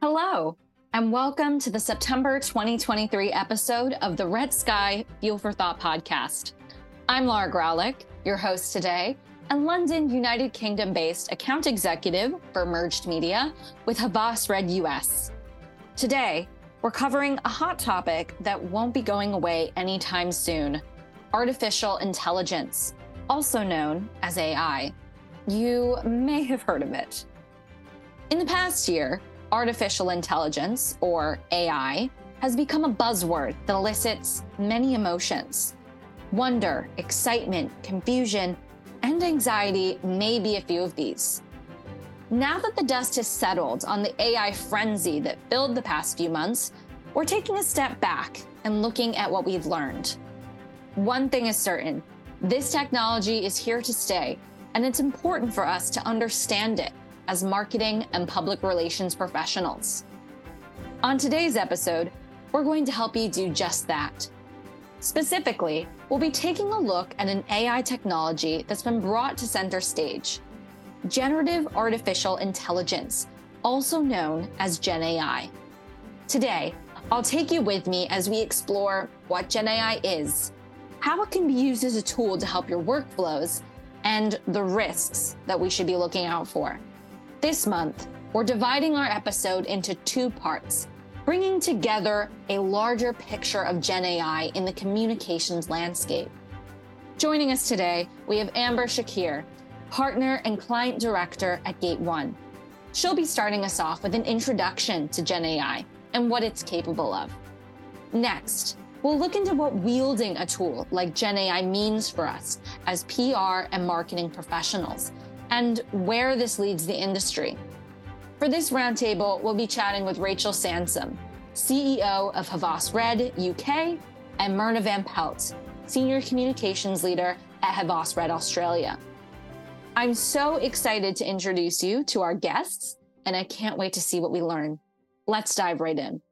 [0.00, 0.56] Hello,
[0.92, 6.52] and welcome to the September 2023 episode of the Red Sky Fuel for Thought podcast.
[7.08, 9.16] I'm Lara Graulich, your host today,
[9.50, 13.52] and London, United Kingdom based account executive for Merged Media
[13.86, 15.32] with Havas Red US.
[15.96, 16.46] Today,
[16.80, 20.80] we're covering a hot topic that won't be going away anytime soon
[21.34, 22.94] artificial intelligence,
[23.28, 24.92] also known as AI.
[25.48, 27.24] You may have heard of it.
[28.30, 29.20] In the past year,
[29.52, 35.74] artificial intelligence, or AI, has become a buzzword that elicits many emotions.
[36.32, 38.56] Wonder, excitement, confusion,
[39.02, 41.42] and anxiety may be a few of these.
[42.30, 46.28] Now that the dust has settled on the AI frenzy that filled the past few
[46.28, 46.72] months,
[47.14, 50.16] we're taking a step back and looking at what we've learned.
[50.94, 52.02] One thing is certain
[52.40, 54.38] this technology is here to stay,
[54.74, 56.92] and it's important for us to understand it
[57.28, 60.04] as marketing and public relations professionals.
[61.04, 62.10] On today's episode,
[62.50, 64.28] we're going to help you do just that.
[65.00, 69.80] Specifically, we'll be taking a look at an AI technology that's been brought to center
[69.80, 70.40] stage
[71.06, 73.28] generative artificial intelligence,
[73.62, 75.48] also known as Gen AI.
[76.26, 76.74] Today,
[77.12, 80.52] I'll take you with me as we explore what Gen AI is,
[80.98, 83.62] how it can be used as a tool to help your workflows,
[84.04, 86.80] and the risks that we should be looking out for.
[87.40, 90.88] This month, we're dividing our episode into two parts,
[91.24, 96.28] bringing together a larger picture of Gen AI in the communications landscape.
[97.16, 99.44] Joining us today, we have Umbar Shakir,
[99.88, 102.36] partner and client director at Gate One.
[102.92, 107.14] She'll be starting us off with an introduction to Gen AI and what it's capable
[107.14, 107.32] of.
[108.12, 113.04] Next, we'll look into what wielding a tool like Gen AI means for us as
[113.04, 115.12] PR and marketing professionals
[115.50, 117.56] and where this leads the industry.
[118.38, 121.18] For this roundtable, we'll be chatting with Rachael Sansom,
[121.54, 123.98] CEO of Havas Red UK,
[124.38, 125.54] and Myrna Van Pelt,
[125.86, 128.98] Senior Communications Leader at Havas Red Australia.
[129.96, 134.20] I'm so excited to introduce you to our guests, and I can't wait to see
[134.20, 134.78] what we learn.
[135.26, 136.22] Let's dive right in.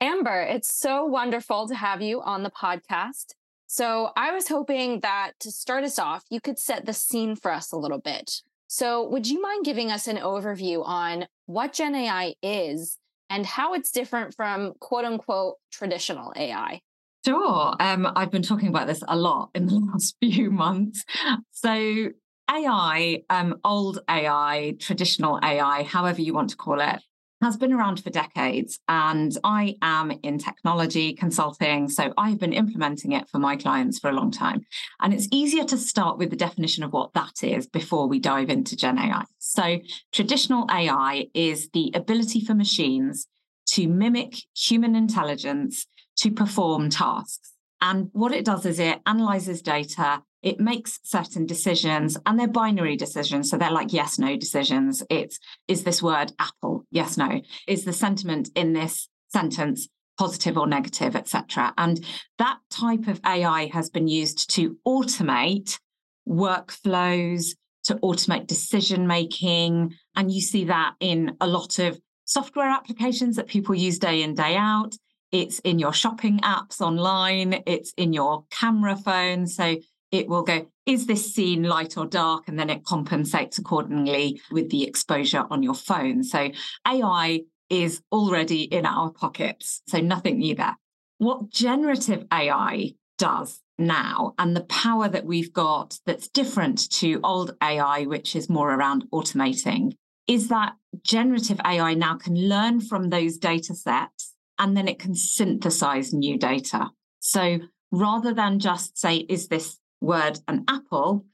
[0.00, 3.34] Umbar, it's so wonderful to have you on the podcast.
[3.74, 7.50] So I was hoping that to start us off, you could set the scene for
[7.50, 8.40] us a little bit.
[8.68, 12.98] So would you mind giving us an overview on what Gen AI is
[13.28, 16.82] and how it's different from quote unquote traditional AI?
[17.26, 17.74] Sure.
[17.80, 21.04] Um, I've been talking about this a lot in the last few months.
[21.50, 22.10] So
[22.48, 27.00] AI, um, old AI, traditional AI, however you want to call it,
[27.44, 28.80] has been around for decades.
[28.88, 31.88] And I am in technology consulting.
[31.88, 34.66] So I've been implementing it for my clients for a long time.
[35.00, 38.48] And it's easier to start with the definition of what that is before we dive
[38.48, 39.24] into Gen AI.
[39.38, 39.78] So
[40.10, 43.28] traditional AI is the ability for machines
[43.66, 47.52] to mimic human intelligence to perform tasks.
[47.80, 52.96] And what it does is it analyzes data it makes certain decisions and they're binary
[52.96, 53.50] decisions.
[53.50, 55.02] So they're like yes, no decisions.
[55.08, 56.84] It's is this word apple?
[56.90, 57.40] Yes, no.
[57.66, 59.88] Is the sentiment in this sentence
[60.18, 61.72] positive or negative, etc.
[61.76, 62.04] And
[62.38, 65.80] that type of AI has been used to automate
[66.28, 69.94] workflows, to automate decision making.
[70.14, 74.34] And you see that in a lot of software applications that people use day in,
[74.34, 74.94] day out.
[75.32, 79.48] It's in your shopping apps online, it's in your camera phone.
[79.48, 79.78] So
[80.14, 82.46] it will go, is this scene light or dark?
[82.46, 86.22] And then it compensates accordingly with the exposure on your phone.
[86.22, 86.50] So
[86.86, 89.82] AI is already in our pockets.
[89.88, 90.76] So nothing new there.
[91.18, 97.56] What generative AI does now and the power that we've got that's different to old
[97.60, 99.96] AI, which is more around automating,
[100.28, 105.14] is that generative AI now can learn from those data sets and then it can
[105.14, 106.90] synthesize new data.
[107.18, 107.58] So
[107.90, 111.26] rather than just say, is this word an apple,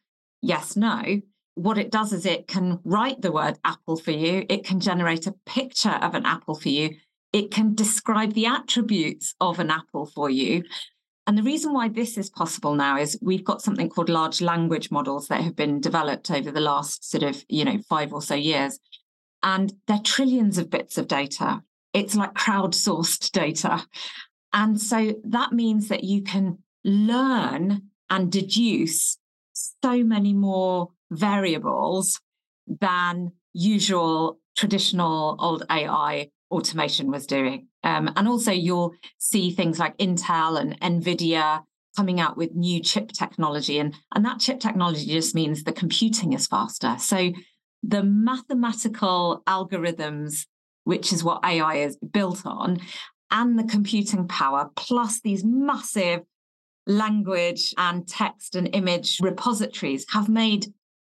[0.42, 1.20] yes, no.
[1.54, 4.47] What it does is it can write the word apple for you.
[4.48, 6.97] It can generate a picture of an apple for you.
[7.33, 10.65] It can describe the attributes of an apple for you.
[11.27, 14.91] And the reason why this is possible now is we've got something called large language
[14.91, 18.34] models that have been developed over the last sort of, you know, five or so
[18.34, 18.80] years.
[19.42, 21.62] And they're trillions of bits of data.
[21.92, 23.86] It's like crowdsourced data.
[24.53, 29.18] And so that means that you can learn and deduce
[29.53, 32.21] so many more variables
[32.66, 37.68] than usual traditional old AI automation was doing.
[37.83, 41.62] Um, and also, you'll see things like Intel and NVIDIA
[41.97, 43.78] coming out with new chip technology.
[43.78, 46.97] And, and that chip technology just means the computing is faster.
[46.98, 47.33] So
[47.83, 50.45] the mathematical algorithms
[50.84, 52.80] which is what AI is built on,
[53.30, 56.22] and the computing power, plus these massive
[56.91, 60.66] language and text and image repositories, have made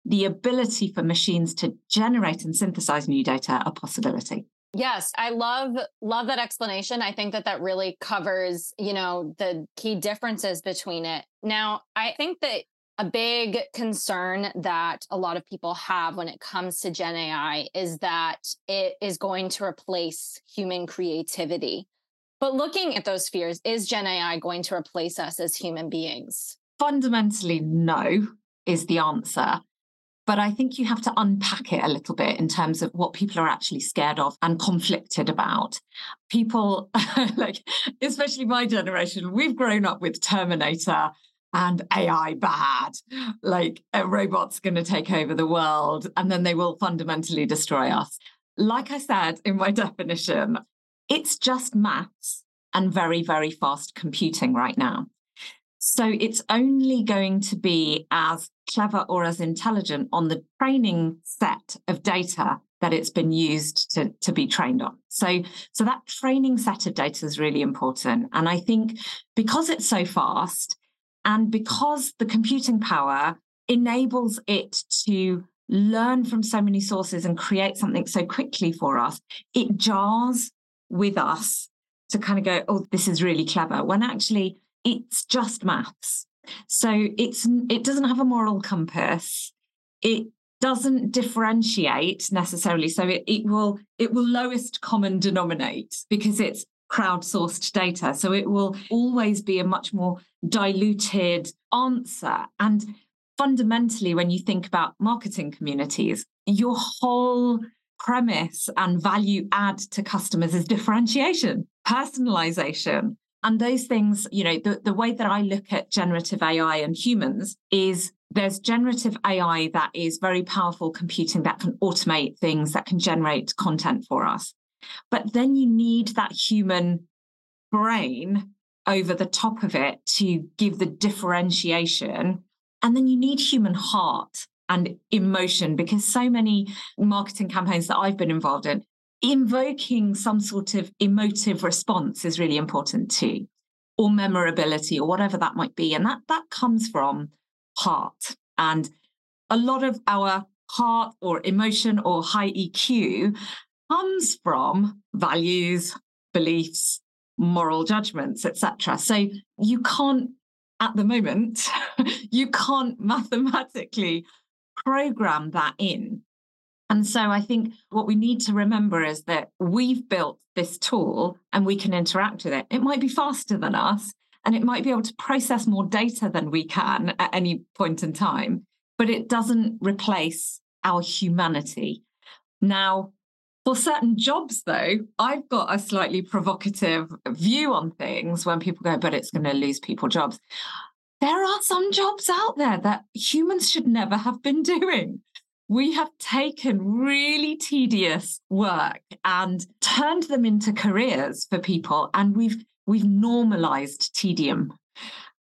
[0.05, 4.47] the ability for machines to generate and synthesize new data a possibility.
[4.75, 7.03] Yes, I love love that explanation.
[7.03, 11.25] I think that that really covers, you know, the key differences between it.
[11.43, 12.63] Now, I think that
[12.99, 17.67] a big concern that a lot of people have when it comes to Gen AI
[17.75, 21.87] is that it is going to replace human creativity.
[22.43, 26.57] But looking at those fears, is Gen AI going to replace us as human beings?
[26.77, 28.27] Fundamentally, no,
[28.67, 29.61] is the answer.
[30.27, 33.13] But I think you have to unpack it a little bit in terms of what
[33.13, 35.79] people are actually scared of and conflicted about.
[36.31, 36.91] People,
[37.37, 37.63] like,
[38.03, 41.13] especially my generation, we've grown up with Terminator
[41.55, 42.95] and AI bad.
[43.41, 47.89] Like, a robot's going to take over the world and then they will fundamentally destroy
[47.91, 48.19] us.
[48.57, 50.59] Like I said in my definition,
[51.13, 52.43] it's just maths
[52.73, 55.07] and very, very fast computing right now.
[55.79, 61.77] So it's only going to be as clever or as intelligent on the training set
[61.87, 64.97] of data that it's been used to, to be trained on.
[65.09, 65.43] So,
[65.73, 68.31] so that training set of data is really important.
[68.33, 68.99] And I think
[69.37, 70.79] because it's so fast
[71.27, 73.37] and because the computing power
[73.69, 79.21] enables it to learn from so many sources and create something so quickly for us,
[79.53, 80.51] it jars
[80.93, 81.69] with us
[82.11, 86.27] to kind of go, oh, this is really clever, when actually it's just maths.
[86.67, 89.53] So it's it doesn't have a moral compass.
[90.03, 90.27] It
[90.61, 92.89] doesn't differentiate necessarily.
[92.89, 98.13] So it, it will it will lowest common denominate because it's crowdsourced data.
[98.13, 102.47] So it will always be a much more diluted answer.
[102.61, 102.85] And
[103.39, 107.61] fundamentally, when you think about marketing communities, your whole
[108.03, 114.81] premise and value add to customers is differentiation, personalization, and those things, you know, the,
[114.85, 119.91] the way that I look at generative AI and humans is there's generative AI that
[119.95, 124.55] is very powerful computing that can automate things, that can generate content for us.
[125.11, 127.09] But then you need that human
[127.71, 128.51] brain
[128.87, 132.45] over the top of it to give the differentiation.
[132.83, 136.69] And then you need human heart and emotion because so many
[136.99, 138.85] marketing campaigns that I've been involved in
[139.23, 143.47] invoking some sort of emotive response is really important too,
[143.97, 145.95] or memorability, or whatever that might be.
[145.95, 147.31] And that that comes from
[147.79, 148.37] heart.
[148.59, 148.91] And
[149.49, 153.37] a lot of our heart or emotion or high EQ
[153.91, 155.97] comes from values,
[156.35, 157.01] beliefs,
[157.39, 158.99] moral judgments, etc.
[158.99, 160.31] So you can't,
[160.81, 161.69] at the moment,
[162.31, 164.27] you can't mathematically
[164.85, 166.23] program that in.
[166.91, 171.39] And so I think what we need to remember is that we've built this tool
[171.53, 172.67] and we can interact with it.
[172.71, 174.13] It might be faster than us
[174.45, 178.03] and it might be able to process more data than we can at any point
[178.03, 178.67] in time,
[178.99, 182.03] but it doesn't replace our humanity.
[182.61, 183.13] Now,
[183.65, 188.99] for certain jobs, though, I've got a slightly provocative view on things when people go,
[188.99, 190.41] but it's going to lose people jobs.
[191.23, 195.21] There are some jobs out there that humans should never have been doing.
[195.69, 202.65] We have taken really tedious work and turned them into careers for people and we've
[202.89, 204.73] we've normalized tedium.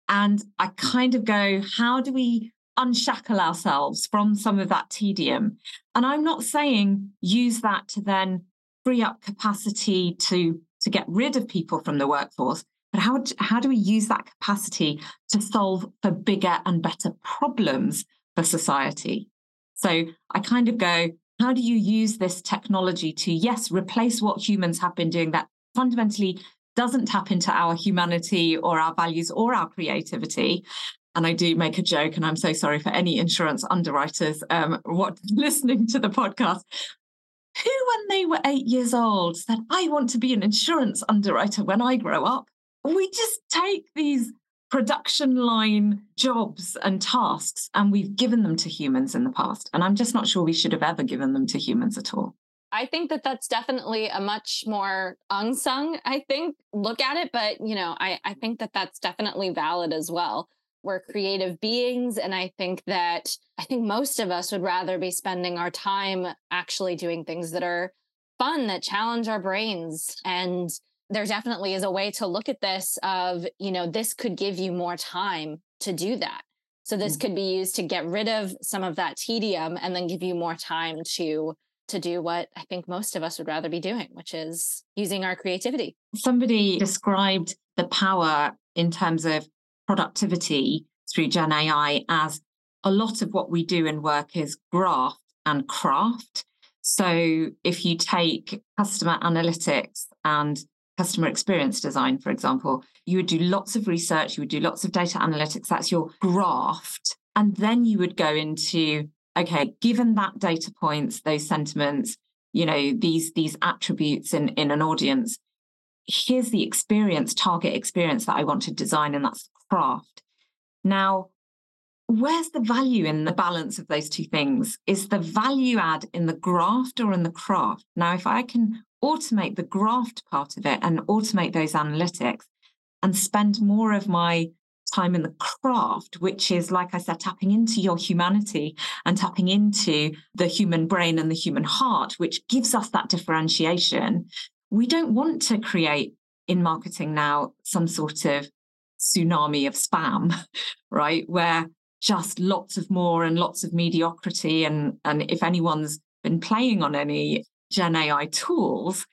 [0.08, 5.58] And i kind of go how do we unshackle ourselves from some of that tedium?
[5.94, 8.46] And i'm not saying use that to then
[8.84, 12.64] free up capacity to to get rid of people from the workforce
[12.98, 15.00] but how, how do we use that capacity
[15.30, 19.28] to solve for bigger and better problems for society
[19.78, 24.46] so I kind of go, how do you use this technology to, yes, replace what
[24.46, 26.40] humans have been doing that fundamentally
[26.74, 30.64] doesn't tap into our humanity or our values or our creativity?
[31.14, 34.80] And I do make a joke, and I'm so sorry for any insurance underwriters um,
[34.84, 36.62] what listening to the podcast.
[37.62, 41.62] Who, when they were eight years old, said, I want to be an insurance underwriter
[41.62, 42.48] when I grow up?
[42.84, 44.32] We just take these
[44.70, 49.70] production line jobs and tasks, and we've given them to humans in the past.
[49.72, 52.34] And I'm just not sure we should have ever given them to humans at all.
[52.70, 57.30] I think that that's definitely a much more unsung, I think, look at it.
[57.32, 60.48] But, you know, I, I think that that's definitely valid as well.
[60.82, 62.18] We're creative beings.
[62.18, 66.26] And I think that I think most of us would rather be spending our time
[66.50, 67.92] actually doing things that are
[68.38, 70.68] fun, that challenge our brains and
[71.10, 74.58] there definitely is a way to look at this of you know this could give
[74.58, 76.42] you more time to do that
[76.84, 77.20] so this mm-hmm.
[77.20, 80.34] could be used to get rid of some of that tedium and then give you
[80.34, 81.54] more time to
[81.88, 85.24] to do what I think most of us would rather be doing, which is using
[85.24, 85.96] our creativity.
[86.14, 89.46] Somebody described the power in terms of
[89.86, 92.40] productivity through Gen AI as
[92.84, 96.44] a lot of what we do in work is graft and craft.
[96.82, 100.58] So if you take customer analytics and
[100.98, 104.84] customer experience design, for example, you would do lots of research, you would do lots
[104.84, 107.16] of data analytics, that's your graft.
[107.36, 112.16] And then you would go into, okay, given that data points, those sentiments,
[112.52, 115.38] you know, these these attributes in, in an audience,
[116.06, 120.22] here's the experience, target experience that I want to design, and that's craft.
[120.82, 121.28] Now,
[122.08, 124.78] where's the value in the balance of those two things?
[124.86, 127.84] Is the value add in the graft or in the craft?
[127.94, 132.44] Now, if I can automate the graft part of it and automate those analytics
[133.02, 134.50] and spend more of my
[134.92, 139.48] time in the craft, which is, like I said, tapping into your humanity and tapping
[139.48, 144.26] into the human brain and the human heart, which gives us that differentiation.
[144.70, 146.14] We don't want to create
[146.46, 148.50] in marketing now some sort of
[148.98, 150.34] tsunami of spam,
[150.90, 151.28] right?
[151.28, 151.66] Where
[152.00, 154.64] just lots of more and lots of mediocrity.
[154.64, 159.06] And, and if anyone's been playing on any Gen AI tools,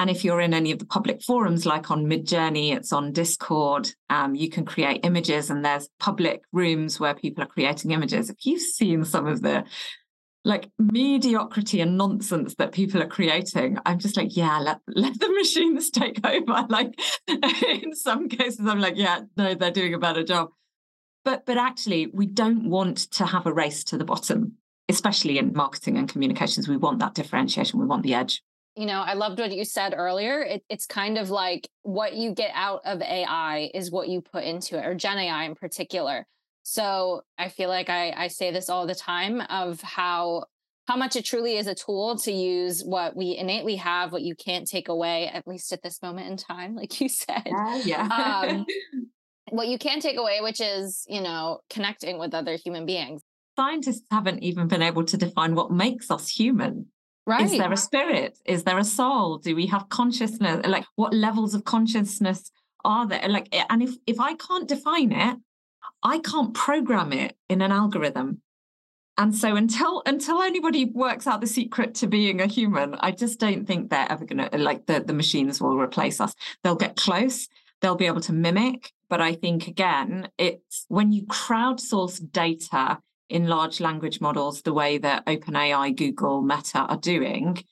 [0.00, 3.92] and if you're in any of the public forums, like on Midjourney, it's on Discord,
[4.08, 8.30] um, you can create images and there's public rooms where people are creating images.
[8.30, 9.64] If you've seen some of the
[10.42, 15.28] like mediocrity and nonsense that people are creating, I'm just like, yeah, let, let the
[15.38, 16.66] machines take over.
[16.70, 16.98] Like
[17.28, 20.48] in some cases, I'm like, yeah, no, they're doing a better job.
[21.26, 24.56] But but actually, we don't want to have a race to the bottom,
[24.90, 26.68] especially in marketing and communications.
[26.68, 27.80] We want that differentiation.
[27.80, 28.42] We want the edge.
[28.76, 30.42] You know, I loved what you said earlier.
[30.42, 34.44] It, it's kind of like what you get out of AI is what you put
[34.44, 36.26] into it, or Gen AI in particular.
[36.62, 40.44] So I feel like I, I say this all the time of how
[40.86, 44.34] how much it truly is a tool to use what we innately have, what you
[44.34, 47.46] can't take away, at least at this moment in time, like you said.
[47.46, 48.08] Uh, yeah.
[48.08, 48.66] um,
[49.50, 53.22] what you can take away, which is, you know, connecting with other human beings.
[53.56, 56.86] Scientists haven't even been able to define what makes us human.
[57.26, 57.42] Right.
[57.42, 58.38] Is there a spirit?
[58.44, 59.38] Is there a soul?
[59.38, 60.66] Do we have consciousness?
[60.66, 62.50] Like what levels of consciousness
[62.84, 63.28] are there?
[63.28, 65.36] Like and if if I can't define it,
[66.02, 68.40] I can't program it in an algorithm.
[69.18, 73.38] And so until until anybody works out the secret to being a human, I just
[73.38, 76.34] don't think they're ever gonna like the, the machines will replace us.
[76.64, 77.46] They'll get close,
[77.80, 78.92] they'll be able to mimic.
[79.10, 82.98] But I think again, it's when you crowdsource data
[83.30, 87.62] in large language models the way that OpenAI, Google, Meta are doing,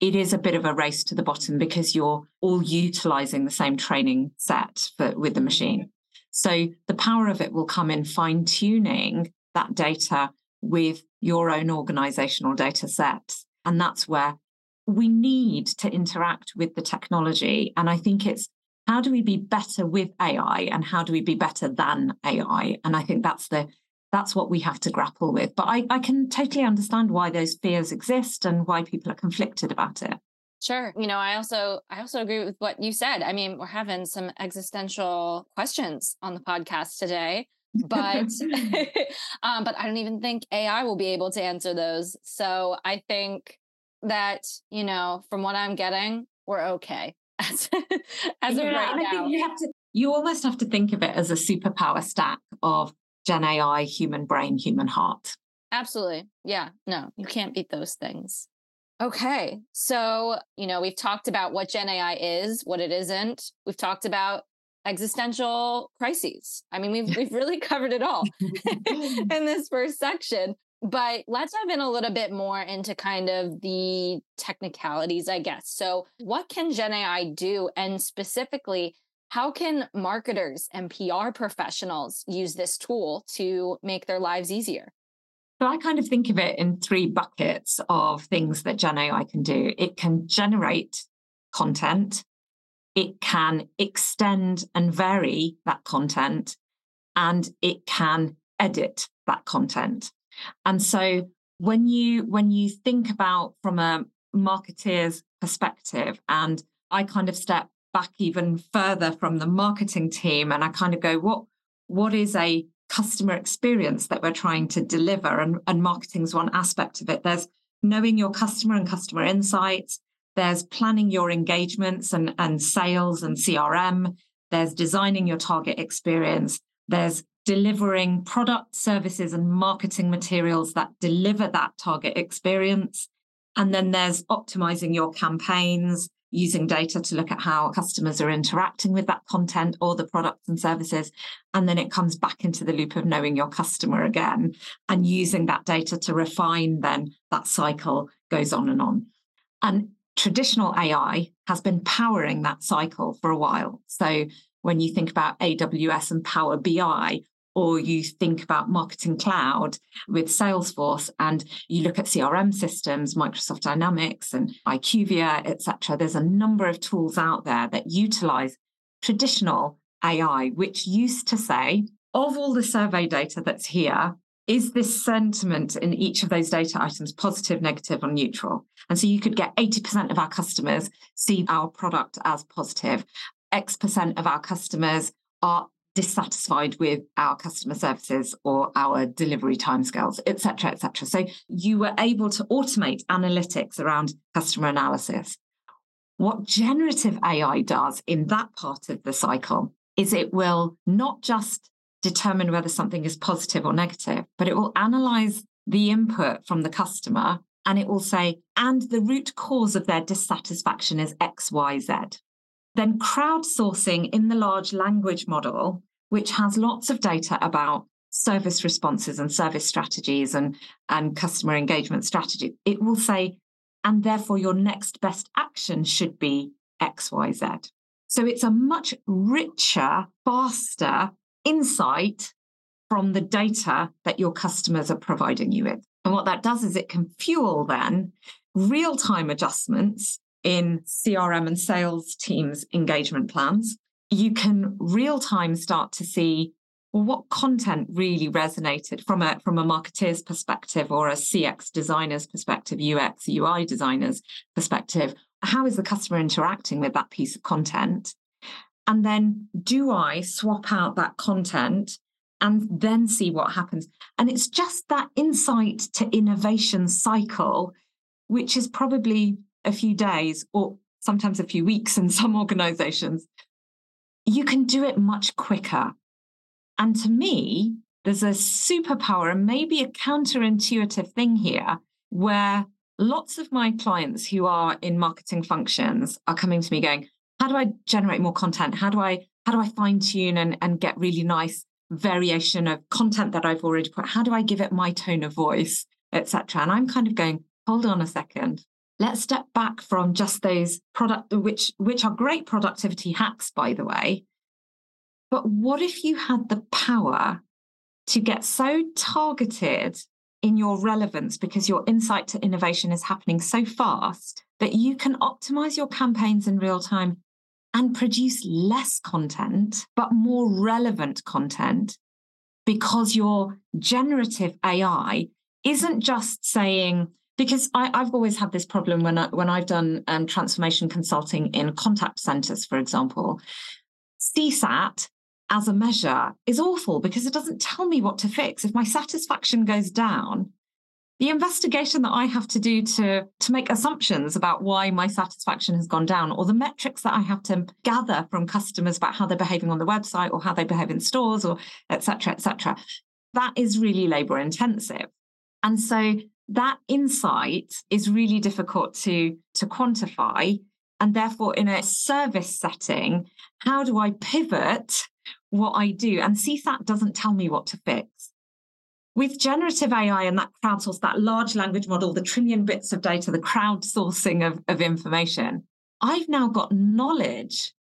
[0.00, 3.50] it is a bit of a race to the bottom because you're all utilizing the
[3.50, 5.90] same training set for, with the machine.
[6.30, 10.30] So the power of it will come in fine tuning that data
[10.60, 13.46] with your own organizational data sets.
[13.64, 14.34] And that's where
[14.86, 17.72] we need to interact with the technology.
[17.76, 18.48] And I think it's
[18.86, 22.78] how do we be better with AI and how do we be better than AI?
[22.84, 23.68] And I think that's the
[24.14, 25.56] that's what we have to grapple with.
[25.56, 29.72] But I, I can totally understand why those fears exist and why people are conflicted
[29.72, 30.14] about it.
[30.62, 30.94] Sure.
[30.96, 33.22] You know, I also I also agree with what you said.
[33.22, 38.30] I mean, we're having some existential questions on the podcast today, but
[39.42, 42.16] um, but I don't even think AI will be able to answer those.
[42.22, 43.58] So I think
[44.02, 47.68] that you know, from what I'm getting, we're okay as,
[48.40, 49.26] as yeah, of right now.
[49.26, 52.94] you have to you almost have to think of it as a superpower stack of
[53.26, 55.36] Gen AI, human brain, human heart.
[55.72, 56.28] Absolutely.
[56.44, 56.68] Yeah.
[56.86, 58.48] No, you can't beat those things.
[59.00, 59.60] Okay.
[59.72, 63.50] So, you know, we've talked about what Gen AI is, what it isn't.
[63.66, 64.42] We've talked about
[64.86, 66.62] existential crises.
[66.70, 70.54] I mean, we've we've really covered it all in this first section.
[70.82, 75.70] But let's dive in a little bit more into kind of the technicalities, I guess.
[75.70, 77.70] So, what can Gen AI do?
[77.74, 78.94] And specifically,
[79.34, 84.92] how can marketers and PR professionals use this tool to make their lives easier?
[85.60, 89.24] So I kind of think of it in three buckets of things that Gen AI
[89.24, 89.72] can do.
[89.76, 91.04] It can generate
[91.52, 92.24] content,
[92.94, 96.56] it can extend and vary that content,
[97.16, 100.12] and it can edit that content.
[100.64, 106.62] And so when you when you think about from a marketeer's perspective, and
[106.92, 111.00] I kind of step back even further from the marketing team and I kind of
[111.00, 111.44] go, what
[111.86, 115.40] what is a customer experience that we're trying to deliver?
[115.40, 117.22] And, and marketing is one aspect of it.
[117.22, 117.48] There's
[117.82, 120.00] knowing your customer and customer insights.
[120.36, 124.16] There's planning your engagements and, and sales and CRM.
[124.50, 126.58] There's designing your target experience.
[126.88, 133.08] There's delivering product, services, and marketing materials that deliver that target experience.
[133.56, 138.92] And then there's optimizing your campaigns, using data to look at how customers are interacting
[138.92, 141.12] with that content or the products and services.
[141.52, 144.54] And then it comes back into the loop of knowing your customer again
[144.88, 149.06] and using that data to refine, then that cycle goes on and on.
[149.62, 153.80] And traditional AI has been powering that cycle for a while.
[153.86, 154.26] So
[154.62, 157.20] when you think about AWS and Power BI,
[157.54, 163.60] or you think about marketing cloud with salesforce and you look at crm systems microsoft
[163.60, 168.56] dynamics and IQVIA etc there's a number of tools out there that utilize
[169.02, 175.02] traditional ai which used to say of all the survey data that's here is this
[175.04, 178.66] sentiment in each of those data items positive negative or neutral?
[178.90, 183.04] And so you could get 80% of our customers see our product as positive.
[183.52, 190.20] X percent of our customers are dissatisfied with our customer services or our delivery timescales,
[190.26, 191.06] et cetera, et cetera.
[191.06, 195.38] So you were able to automate analytics around customer analysis.
[196.16, 201.70] What generative AI does in that part of the cycle is it will not just
[202.02, 206.68] determine whether something is positive or negative, but it will analyze the input from the
[206.68, 212.20] customer and it will say, and the root cause of their dissatisfaction is XYZ.
[212.74, 219.18] Then crowdsourcing in the large language model, which has lots of data about service responses
[219.18, 220.56] and service strategies and,
[220.88, 223.36] and customer engagement strategy, it will say,
[223.82, 227.70] and therefore your next best action should be XYZ.
[228.06, 231.10] So it's a much richer, faster
[231.44, 232.32] insight
[232.88, 235.84] from the data that your customers are providing you with.
[236.04, 238.12] And what that does is it can fuel then
[238.54, 243.76] real time adjustments in CRM and sales teams' engagement plans.
[244.10, 246.52] You can real time start to see
[246.92, 252.26] well, what content really resonated from a from a marketeer's perspective or a CX designer's
[252.26, 254.22] perspective, UX, UI designer's
[254.54, 255.14] perspective.
[255.42, 258.14] How is the customer interacting with that piece of content?
[258.86, 261.98] And then do I swap out that content
[262.40, 263.88] and then see what happens?
[264.18, 267.72] And it's just that insight to innovation cycle,
[268.28, 273.26] which is probably a few days or sometimes a few weeks in some organizations,
[274.26, 275.92] you can do it much quicker.
[276.78, 281.78] And to me, there's a superpower and maybe a counterintuitive thing here
[282.10, 282.66] where
[282.98, 287.08] lots of my clients who are in marketing functions are coming to me going,
[287.40, 288.74] how do I generate more content?
[288.74, 292.88] How do I how do I fine tune and, and get really nice variation of
[292.88, 294.06] content that I've already put?
[294.06, 296.62] How do I give it my tone of voice, etc.?
[296.62, 298.64] And I'm kind of going, hold on a second
[298.98, 303.84] let's step back from just those product which which are great productivity hacks by the
[303.84, 304.24] way.
[305.30, 307.42] But what if you had the power
[308.08, 309.98] to get so targeted
[310.42, 315.16] in your relevance because your insight to innovation is happening so fast that you can
[315.16, 317.16] optimize your campaigns in real time
[317.72, 321.96] and produce less content but more relevant content
[322.66, 325.28] because your generative AI
[325.64, 330.04] isn't just saying because I, have always had this problem when I, when I've done
[330.06, 333.40] um, transformation consulting in contact centers, for example.
[334.20, 335.08] CSAT
[335.50, 338.64] as a measure is awful because it doesn't tell me what to fix.
[338.64, 340.50] If my satisfaction goes down,
[341.20, 345.76] the investigation that I have to do to, to make assumptions about why my satisfaction
[345.76, 349.26] has gone down, or the metrics that I have to gather from customers about how
[349.26, 352.40] they're behaving on the website or how they behave in stores, or et cetera, et
[352.40, 352.76] cetera,
[353.34, 355.06] that is really labor intensive.
[355.62, 356.16] And so
[356.48, 360.60] that insight is really difficult to, to quantify.
[361.00, 363.28] And therefore, in a service setting,
[363.58, 365.02] how do I pivot
[365.50, 366.20] what I do?
[366.20, 368.08] And CSAT doesn't tell me what to fix.
[369.16, 373.30] With generative AI and that crowdsource, that large language model, the trillion bits of data,
[373.30, 375.64] the crowdsourcing of, of information,
[376.00, 377.72] I've now got knowledge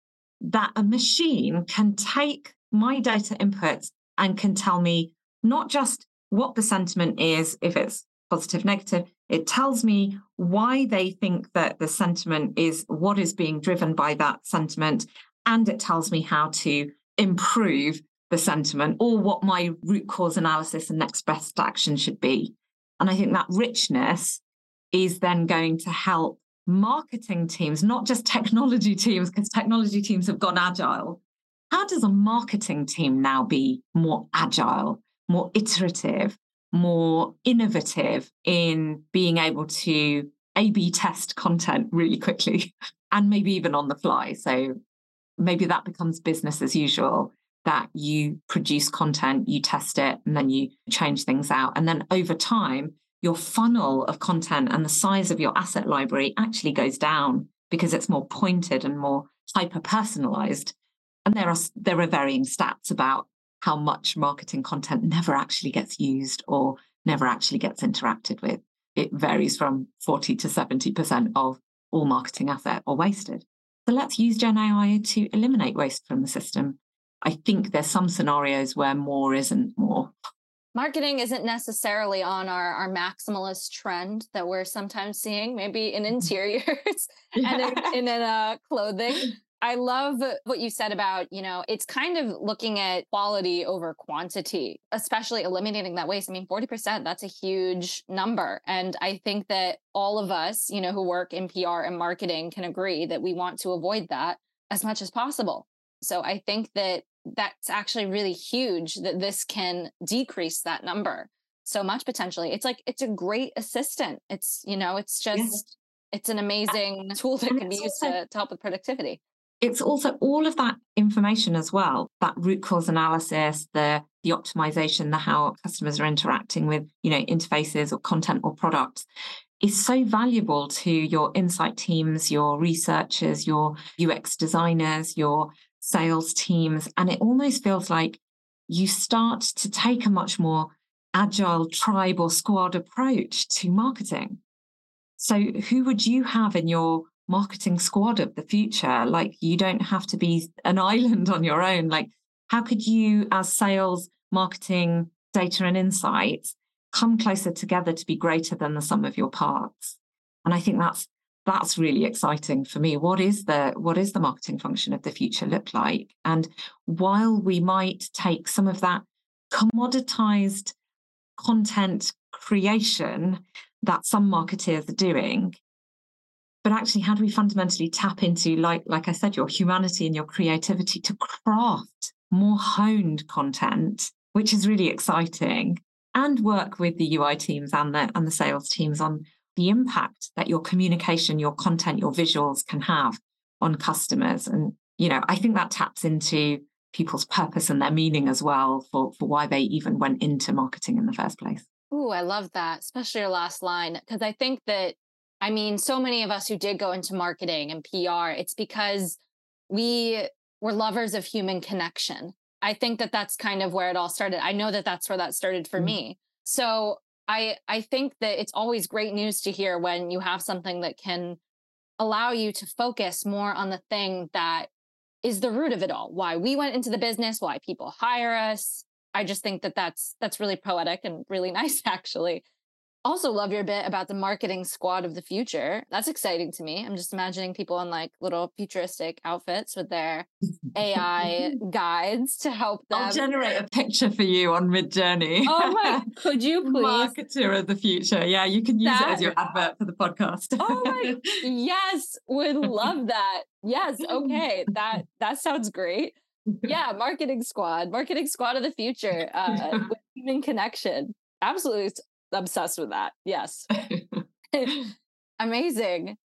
[0.41, 6.56] that a machine can take my data inputs and can tell me not just what
[6.56, 9.04] the sentiment is, if it's positive, negative.
[9.30, 14.15] It tells me why they think that the sentiment is what is being driven by
[14.15, 15.06] that sentiment.
[15.46, 20.89] And it tells me how to improve the sentiment or what my root cause analysis
[20.89, 22.56] and next best action should be.
[23.00, 24.41] And I think that richness
[24.91, 30.39] is then going to help marketing teams, not just technology teams, because technology teams have
[30.39, 31.22] gone agile.
[31.69, 36.36] How does a marketing team now be more agile, more iterative,
[36.74, 42.74] more innovative in being able to A B test content really quickly
[43.12, 44.34] and maybe even on the fly.
[44.34, 44.76] So
[45.38, 47.32] maybe that becomes business as usual
[47.66, 51.78] that you produce content, you test it, and then you change things out.
[51.78, 56.34] And then over time, your funnel of content and the size of your asset library
[56.38, 60.74] actually goes down because it's more pointed and more hyper personalized.
[61.26, 63.28] And there are there are varying stats about
[63.63, 68.60] how much marketing content never actually gets used or never actually gets interacted with.
[68.93, 73.45] It varies from 40 to 70% of all marketing asset are wasted.
[73.88, 76.80] So let's use Gen AI to eliminate waste from the system.
[77.21, 80.12] I think there's some scenarios where more isn't more.
[80.76, 86.15] Marketing isn't necessarily on our, our maximalist trend that we're sometimes seeing, maybe in mm-hmm.
[86.15, 87.54] interiors yeah.
[87.54, 89.15] and in, in, in uh, clothing.
[89.63, 93.93] I love what you said about, you know, it's kind of looking at quality over
[93.93, 96.30] quantity, especially eliminating that waste.
[96.30, 98.60] I mean, 40%, that's a huge number.
[98.67, 102.52] And I think that all of us, you know, who work in PR and marketing
[102.52, 104.38] can agree that we want to avoid that
[104.69, 105.65] as much as possible.
[106.02, 111.30] So I think that that's actually really huge that this can decrease that number
[111.63, 112.52] so much potentially.
[112.52, 114.19] It's like, it's a great assistant.
[114.30, 115.78] It's, you know, it's just,
[116.12, 119.21] it's an amazing tool that can be used to, to help with productivity
[119.63, 125.10] it's also all of that information as well that root cause analysis the the optimization
[125.10, 129.06] the how customers are interacting with you know interfaces or content or products
[129.62, 135.52] is so valuable to your insight teams your researchers your ux designers your
[135.84, 136.88] sales teams.
[136.97, 138.17] And it almost feels like
[138.67, 140.67] you start to take a much more
[141.13, 144.38] agile tribe or squad approach to marketing.
[145.17, 149.06] So who would you have in your marketing squad of the future.
[149.06, 151.90] Like you don't have to be an island on your own.
[151.90, 152.10] Like,
[152.48, 156.56] how could you, as sales, marketing, data, and insights,
[156.92, 159.98] come closer together to be greater than the sum of your parts?
[160.46, 161.08] And I think that's
[161.46, 162.96] that's really exciting for me.
[162.96, 166.14] What is the what is the marketing function of the future look like?
[166.24, 166.48] And
[166.86, 169.02] while we might take some of that
[169.52, 170.74] commoditized
[171.38, 173.40] content creation
[173.84, 175.54] that some marketeers are doing
[176.63, 180.15] but actually how do we fundamentally tap into like like i said your humanity and
[180.15, 185.78] your creativity to craft more honed content which is really exciting
[186.15, 189.23] and work with the ui teams and the and the sales teams on
[189.56, 193.19] the impact that your communication your content your visuals can have
[193.62, 194.47] on customers?
[194.47, 196.60] And you know i think that taps into
[196.93, 200.97] people's purpose and their meaning as well for for why they even went into marketing
[200.97, 201.65] in the first place.
[201.93, 204.95] Ooh, I love that, especially your last line, because I think that
[205.43, 209.17] I mean, so many of us who did go into marketing and PR, it's because
[209.67, 210.29] we
[210.62, 212.32] were lovers of human connection.
[212.62, 214.41] I think that that's kind of where it all started.
[214.41, 215.86] I know that that's where that started for mm-hmm.
[215.86, 216.17] me.
[216.45, 220.79] So I I think that it's always great news to hear when you have something
[220.79, 221.36] that can
[221.99, 224.67] allow you to focus more on the thing that
[225.23, 226.10] is the root of it all.
[226.10, 228.86] Why we went into the business, why people hire us.
[229.13, 232.45] I just think that that's that's really poetic and really nice actually
[233.06, 235.84] also love your bit about the marketing squad of the future.
[235.92, 236.86] That's exciting to me.
[236.86, 240.26] I'm just imagining people in like little futuristic outfits with their
[240.76, 243.02] AI guides to help them.
[243.02, 245.44] I'll generate a picture for you on Midjourney.
[245.48, 246.84] Oh my, could you please?
[246.84, 248.26] Marketer of the future.
[248.26, 249.10] Yeah, you can use that...
[249.10, 250.56] it as your advert for the podcast.
[250.60, 253.44] oh my, yes, would love that.
[253.63, 256.13] Yes, okay, that that sounds great.
[256.62, 261.16] Yeah, marketing squad, marketing squad of the future, uh, with human connection.
[261.42, 261.92] Absolutely
[262.34, 263.13] obsessed with that.
[263.26, 263.67] Yes.
[265.39, 266.17] Amazing.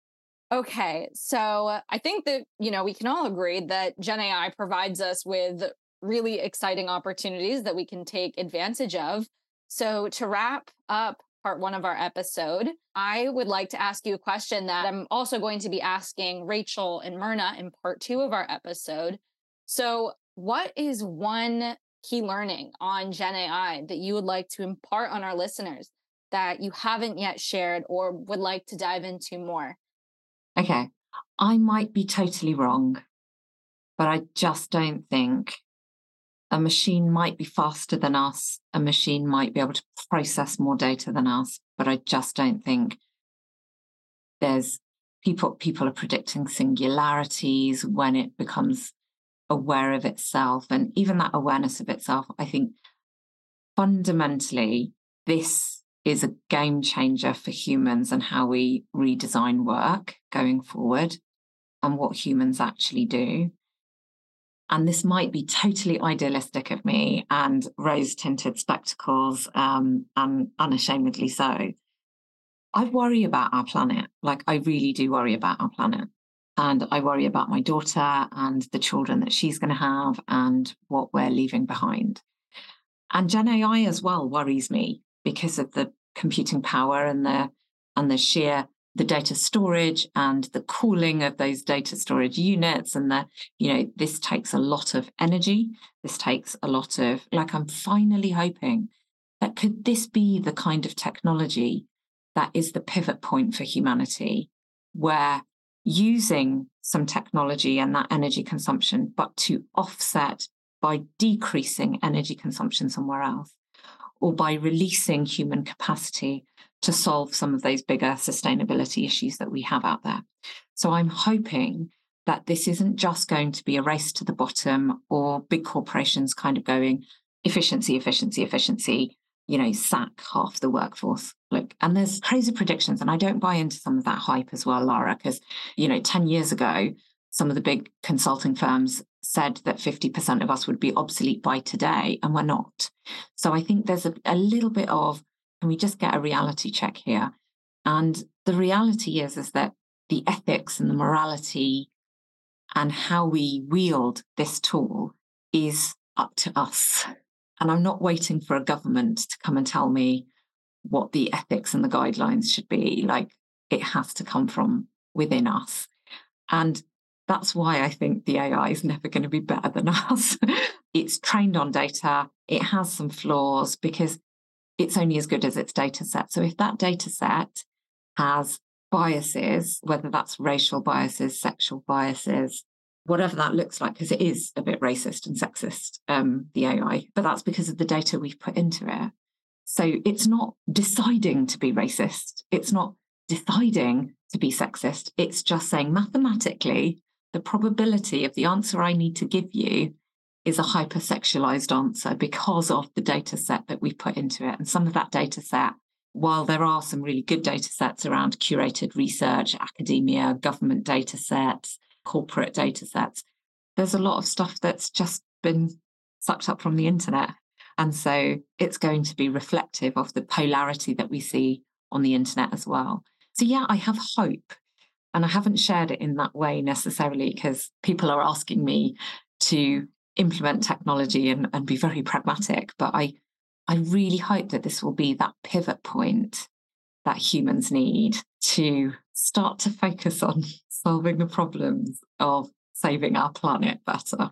[0.53, 1.09] Okay.
[1.15, 5.25] So I think that, you know, we can all agree that Gen AI provides us
[5.27, 5.63] with
[6.03, 9.27] really exciting opportunities that we can take advantage of.
[9.69, 14.15] So to wrap up part one of our episode, I would like to ask you
[14.15, 18.21] a question that I'm also going to be asking Rachael and Myrna in part two
[18.21, 19.19] of our episode.
[19.67, 25.11] So, what is one key learning on Gen AI that you would like to impart
[25.11, 25.91] on our listeners
[26.33, 29.77] that you haven't yet shared or would like to dive into more?
[30.59, 30.89] Okay.
[31.39, 33.03] I might be totally wrong,
[33.99, 35.57] but I just don't think
[36.51, 38.61] a machine might be faster than us.
[38.73, 42.65] A machine might be able to process more data than us, but I just don't
[42.65, 42.99] think
[44.41, 44.79] there's
[45.25, 48.93] people people are predicting singularities when it becomes
[49.51, 52.73] aware of itself and even that awareness of itself i think
[53.77, 54.93] fundamentally
[55.27, 61.17] this is a game changer for humans and how we redesign work going forward
[61.83, 63.51] and what humans actually do.
[64.71, 71.29] And this might be totally idealistic of me and rose tinted spectacles, um, and unashamedly
[71.29, 71.73] so.
[72.73, 74.07] I worry about our planet.
[74.23, 76.09] Like, I really do worry about our planet.
[76.57, 80.73] And I worry about my daughter and the children that she's going to have and
[80.87, 82.23] what we're leaving behind.
[83.13, 87.51] And Gen AI as well worries me because of the computing power and the
[87.95, 93.11] and the sheer the data storage and the cooling of those data storage units and
[93.11, 93.27] the
[93.59, 95.69] you know this takes a lot of energy.
[96.03, 98.89] This takes a lot of like i'm finally hoping
[99.41, 101.85] that could this be the kind of technology
[102.35, 104.51] that is the pivot point for humanity
[104.93, 105.43] where
[105.85, 110.49] using some technology and that energy consumption but to offset
[110.81, 113.53] by decreasing energy consumption somewhere else
[114.21, 116.45] or by releasing human capacity
[116.83, 120.23] to solve some of those bigger sustainability issues that we have out there.
[120.75, 121.91] So I'm hoping
[122.27, 126.35] that this isn't just going to be a race to the bottom or big corporations
[126.35, 127.05] kind of going
[127.45, 131.33] efficiency, efficiency, efficiency, you know, sack half the workforce.
[131.51, 134.67] Look, and there's crazy predictions, and I don't buy into some of that hype as
[134.67, 135.41] well, Lara, because,
[135.77, 136.93] you know, 10 years ago,
[137.31, 139.05] some of the big consulting firms
[139.37, 142.91] said that 50% of us would be obsolete by today, and we're not.
[143.35, 145.23] So I think there's a, a little bit of
[145.61, 147.33] can we just get a reality check here?
[147.85, 149.75] And the reality is, is that
[150.09, 151.91] the ethics and the morality
[152.75, 155.15] and how we wield this tool
[155.53, 157.05] is up to us.
[157.61, 160.29] And I'm not waiting for a government to come and tell me
[160.83, 163.05] what the ethics and the guidelines should be.
[163.07, 163.33] Like
[163.69, 165.89] it has to come from within us.
[166.51, 166.83] And
[167.29, 170.39] that's why I think the AI is never going to be better than us.
[170.95, 172.31] it's trained on data.
[172.49, 174.19] It has some flaws because
[174.79, 176.33] it's only as good as its data set.
[176.33, 177.65] So if that data set
[178.17, 178.61] has
[178.91, 182.65] biases, whether that's racial biases, sexual biases,
[183.05, 187.07] whatever that looks like, because it is a bit racist and sexist, um, the AI,
[187.15, 189.13] but that's because of the data we've put into it.
[189.65, 192.45] So it's not deciding to be racist.
[192.51, 192.95] It's not
[193.29, 195.11] deciding to be sexist.
[195.17, 199.95] It's just saying mathematically, the probability of the answer I need to give you
[200.45, 204.59] is a hypersexualized answer because of the data set that we put into it.
[204.59, 205.73] And some of that data set,
[206.13, 211.79] while there are some really good data sets around curated research, academia, government data sets,
[212.05, 213.25] corporate data sets,
[213.77, 215.71] there's a lot of stuff that's just been
[216.21, 217.31] sucked up from the internet.
[217.77, 221.63] And so it's going to be reflective of the polarity that we see
[221.93, 223.03] on the internet as well.
[223.35, 224.55] So, yeah, I have hope.
[225.15, 228.97] And I haven't shared it in that way necessarily because people are asking me
[229.41, 232.73] to implement technology and, and be very pragmatic.
[232.79, 233.15] But I,
[233.69, 236.49] I really hope that this will be that pivot point
[237.05, 243.79] that humans need to start to focus on solving the problems of saving our planet
[243.87, 244.31] better.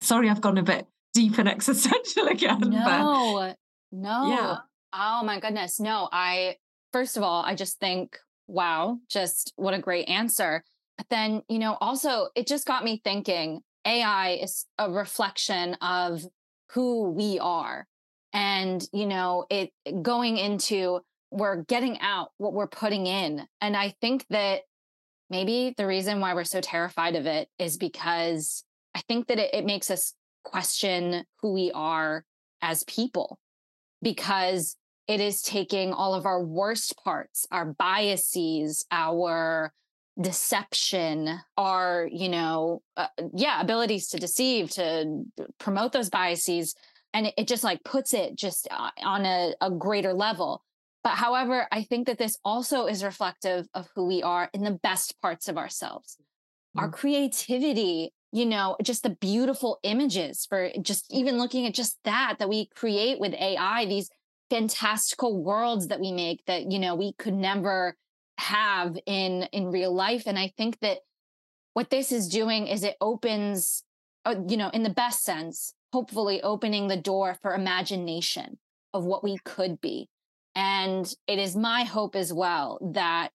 [0.00, 2.60] Sorry, I've gone a bit deep and existential again.
[2.60, 3.56] No, but,
[3.92, 4.28] no.
[4.28, 4.56] Yeah.
[4.94, 5.78] Oh my goodness.
[5.80, 6.56] No, I,
[6.92, 10.64] first of all, I just think, wow, just what a great answer.
[10.96, 16.24] But then, you know, also it just got me thinking AI is a reflection of
[16.72, 17.86] who we are.
[18.32, 19.70] And, you know, it
[20.02, 21.00] going into
[21.30, 23.46] we're getting out what we're putting in.
[23.60, 24.62] And I think that
[25.30, 29.54] maybe the reason why we're so terrified of it is because I think that it,
[29.54, 30.12] it makes us
[30.44, 32.24] question who we are
[32.60, 33.38] as people
[34.02, 34.76] because
[35.08, 39.72] it is taking all of our worst parts, our biases, our
[40.20, 45.24] deception our you know uh, yeah abilities to deceive to
[45.58, 46.74] promote those biases
[47.14, 50.62] and it, it just like puts it just uh, on a, a greater level
[51.02, 54.78] but however i think that this also is reflective of who we are in the
[54.82, 56.80] best parts of ourselves mm-hmm.
[56.80, 62.36] our creativity you know just the beautiful images for just even looking at just that
[62.38, 64.10] that we create with ai these
[64.52, 67.96] fantastical worlds that we make that you know we could never
[68.38, 70.98] have in in real life and i think that
[71.74, 73.84] what this is doing is it opens
[74.24, 78.58] uh, you know in the best sense hopefully opening the door for imagination
[78.94, 80.08] of what we could be.
[80.54, 83.30] And it is my hope as well that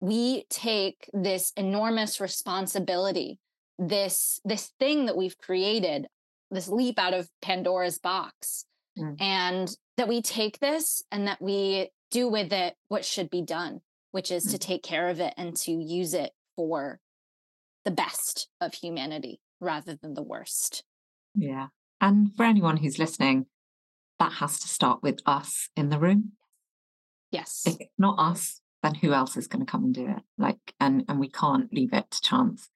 [0.00, 3.38] we take this enormous responsibility
[3.78, 6.06] this this thing that we've created
[6.50, 8.64] this leap out of pandora's box
[8.98, 9.16] mm.
[9.20, 13.80] and that we take this and that we do with it what should be done
[14.16, 14.52] which is mm-hmm.
[14.52, 17.00] to take care of it and to use it for
[17.84, 20.84] the best of humanity rather than the worst.
[21.34, 21.66] Yeah.
[22.00, 23.44] And for anyone who's listening,
[24.18, 26.32] that has to start with us in the room.
[27.30, 27.64] Yes.
[27.66, 30.22] If not us, then who else is going to come and do it?
[30.38, 32.70] Like, and and we can't leave it to chance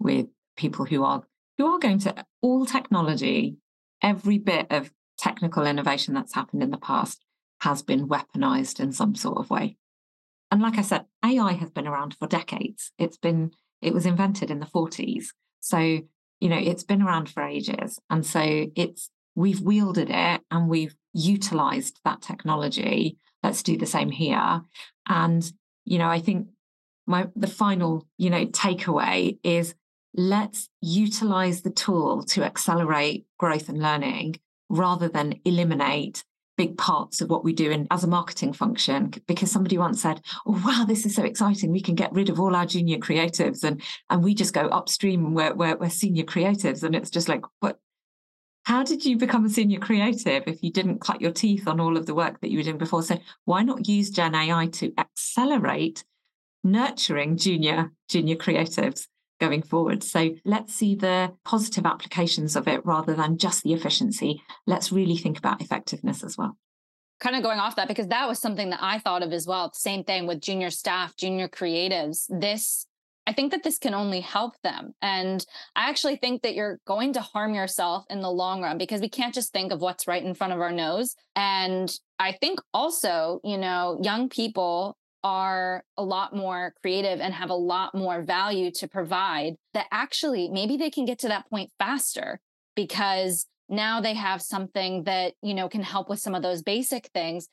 [0.00, 1.22] with people who are
[1.58, 3.56] who are going to all technology,
[4.02, 4.90] every bit of
[5.22, 7.24] technical innovation that's happened in the past
[7.60, 9.76] has been weaponized in some sort of way.
[10.50, 12.92] And like I said, AI has been around for decades.
[12.98, 15.26] It's been, it was invented in the 40s.
[15.60, 17.98] So, you know, it's been around for ages.
[18.10, 24.10] And so it's, we've wielded it and we've utilized that technology let's do the same
[24.10, 24.62] here.
[25.08, 25.50] And,
[25.84, 26.48] you know, I think
[27.06, 29.74] my the final, you know, takeaway is
[30.14, 34.36] let's utilize the tool to accelerate growth and learning
[34.72, 36.24] rather than eliminate
[36.56, 40.20] big parts of what we do in, as a marketing function because somebody once said
[40.46, 41.70] oh wow this is so exciting.
[41.70, 43.80] We can get rid of all our junior creatives and
[44.10, 47.78] and we just go upstream we're, we're, we're senior creatives and it's just like what
[48.64, 51.96] how did you become a senior creative if you didn't cut your teeth on all
[51.96, 53.02] of the work that you were doing before?
[53.02, 56.04] So why not use gen ai to accelerate
[56.62, 59.08] nurturing junior junior creatives
[59.42, 60.04] going forward.
[60.04, 64.40] So let's see the positive applications of it rather than just the efficiency.
[64.68, 66.56] Let's really think about effectiveness as well.
[67.18, 69.72] Kind of going off that, because that was something that I thought of as well.
[69.72, 72.26] Same thing with junior staff, junior creatives.
[72.28, 72.86] This
[73.26, 74.94] I think that this can only help them.
[75.00, 75.44] And
[75.76, 79.08] I actually think that you're going to harm yourself in the long run because we
[79.08, 81.14] can't just think of what's right in front of our nose.
[81.36, 87.50] And I think also, you know, young people are a lot more creative and have
[87.50, 91.70] a lot more value to provide that actually maybe they can get to that point
[91.78, 92.40] faster
[92.74, 97.10] because now they have something that you know can help with some of those basic
[97.14, 97.48] things.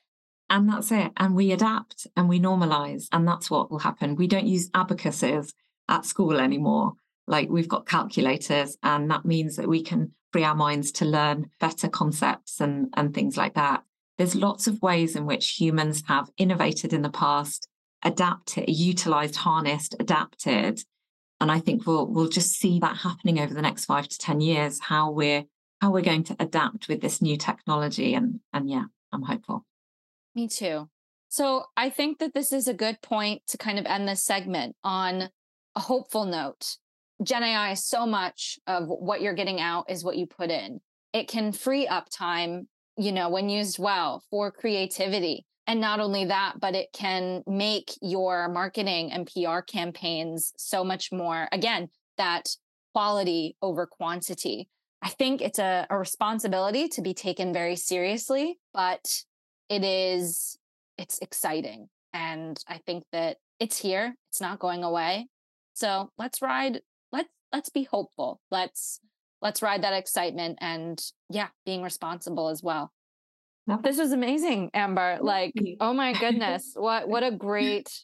[0.49, 4.15] And that's it and we adapt and we normalize and that's what will happen.
[4.15, 5.53] We don't use abacuses
[5.87, 6.93] at school anymore.
[7.27, 11.49] Like we've got calculators and that means that we can free our minds to learn
[11.59, 13.83] better concepts and and things like that
[14.19, 17.69] there's lots of ways in which humans have innovated in the past,
[18.03, 20.81] adapted, utilized, harnessed, adapted.
[21.39, 24.41] And I think we'll we'll just see that happening over the next five to 10
[24.41, 25.45] years, how we're
[25.79, 28.13] how we're going to adapt with this new technology.
[28.13, 29.65] And and yeah, I'm hopeful.
[30.35, 30.89] Me too.
[31.29, 34.75] So I think that this is a good point to kind of end this segment
[34.83, 35.29] on
[35.77, 36.75] a hopeful note.
[37.23, 40.81] Gen AI so much of what you're getting out is what you put in.
[41.13, 42.67] It can free up time
[42.99, 45.45] you know, when used well for creativity.
[45.65, 51.11] And not only that, but it can make your marketing and PR campaigns so much
[51.11, 52.49] more, again, that
[52.93, 54.67] quality over quantity.
[55.01, 59.23] I think it's a, a responsibility to be taken very seriously, but
[59.69, 60.57] it is,
[60.97, 61.87] it's exciting.
[62.11, 65.27] And I think that it's here, it's not going away.
[65.73, 66.81] So let's ride,
[67.13, 68.41] let's, let's be hopeful.
[68.51, 68.99] Let's,
[69.41, 72.91] let's ride that excitement and yeah, being responsible as well.
[73.83, 75.19] This was amazing, Umbar.
[75.21, 78.03] Like, oh my goodness, what what a great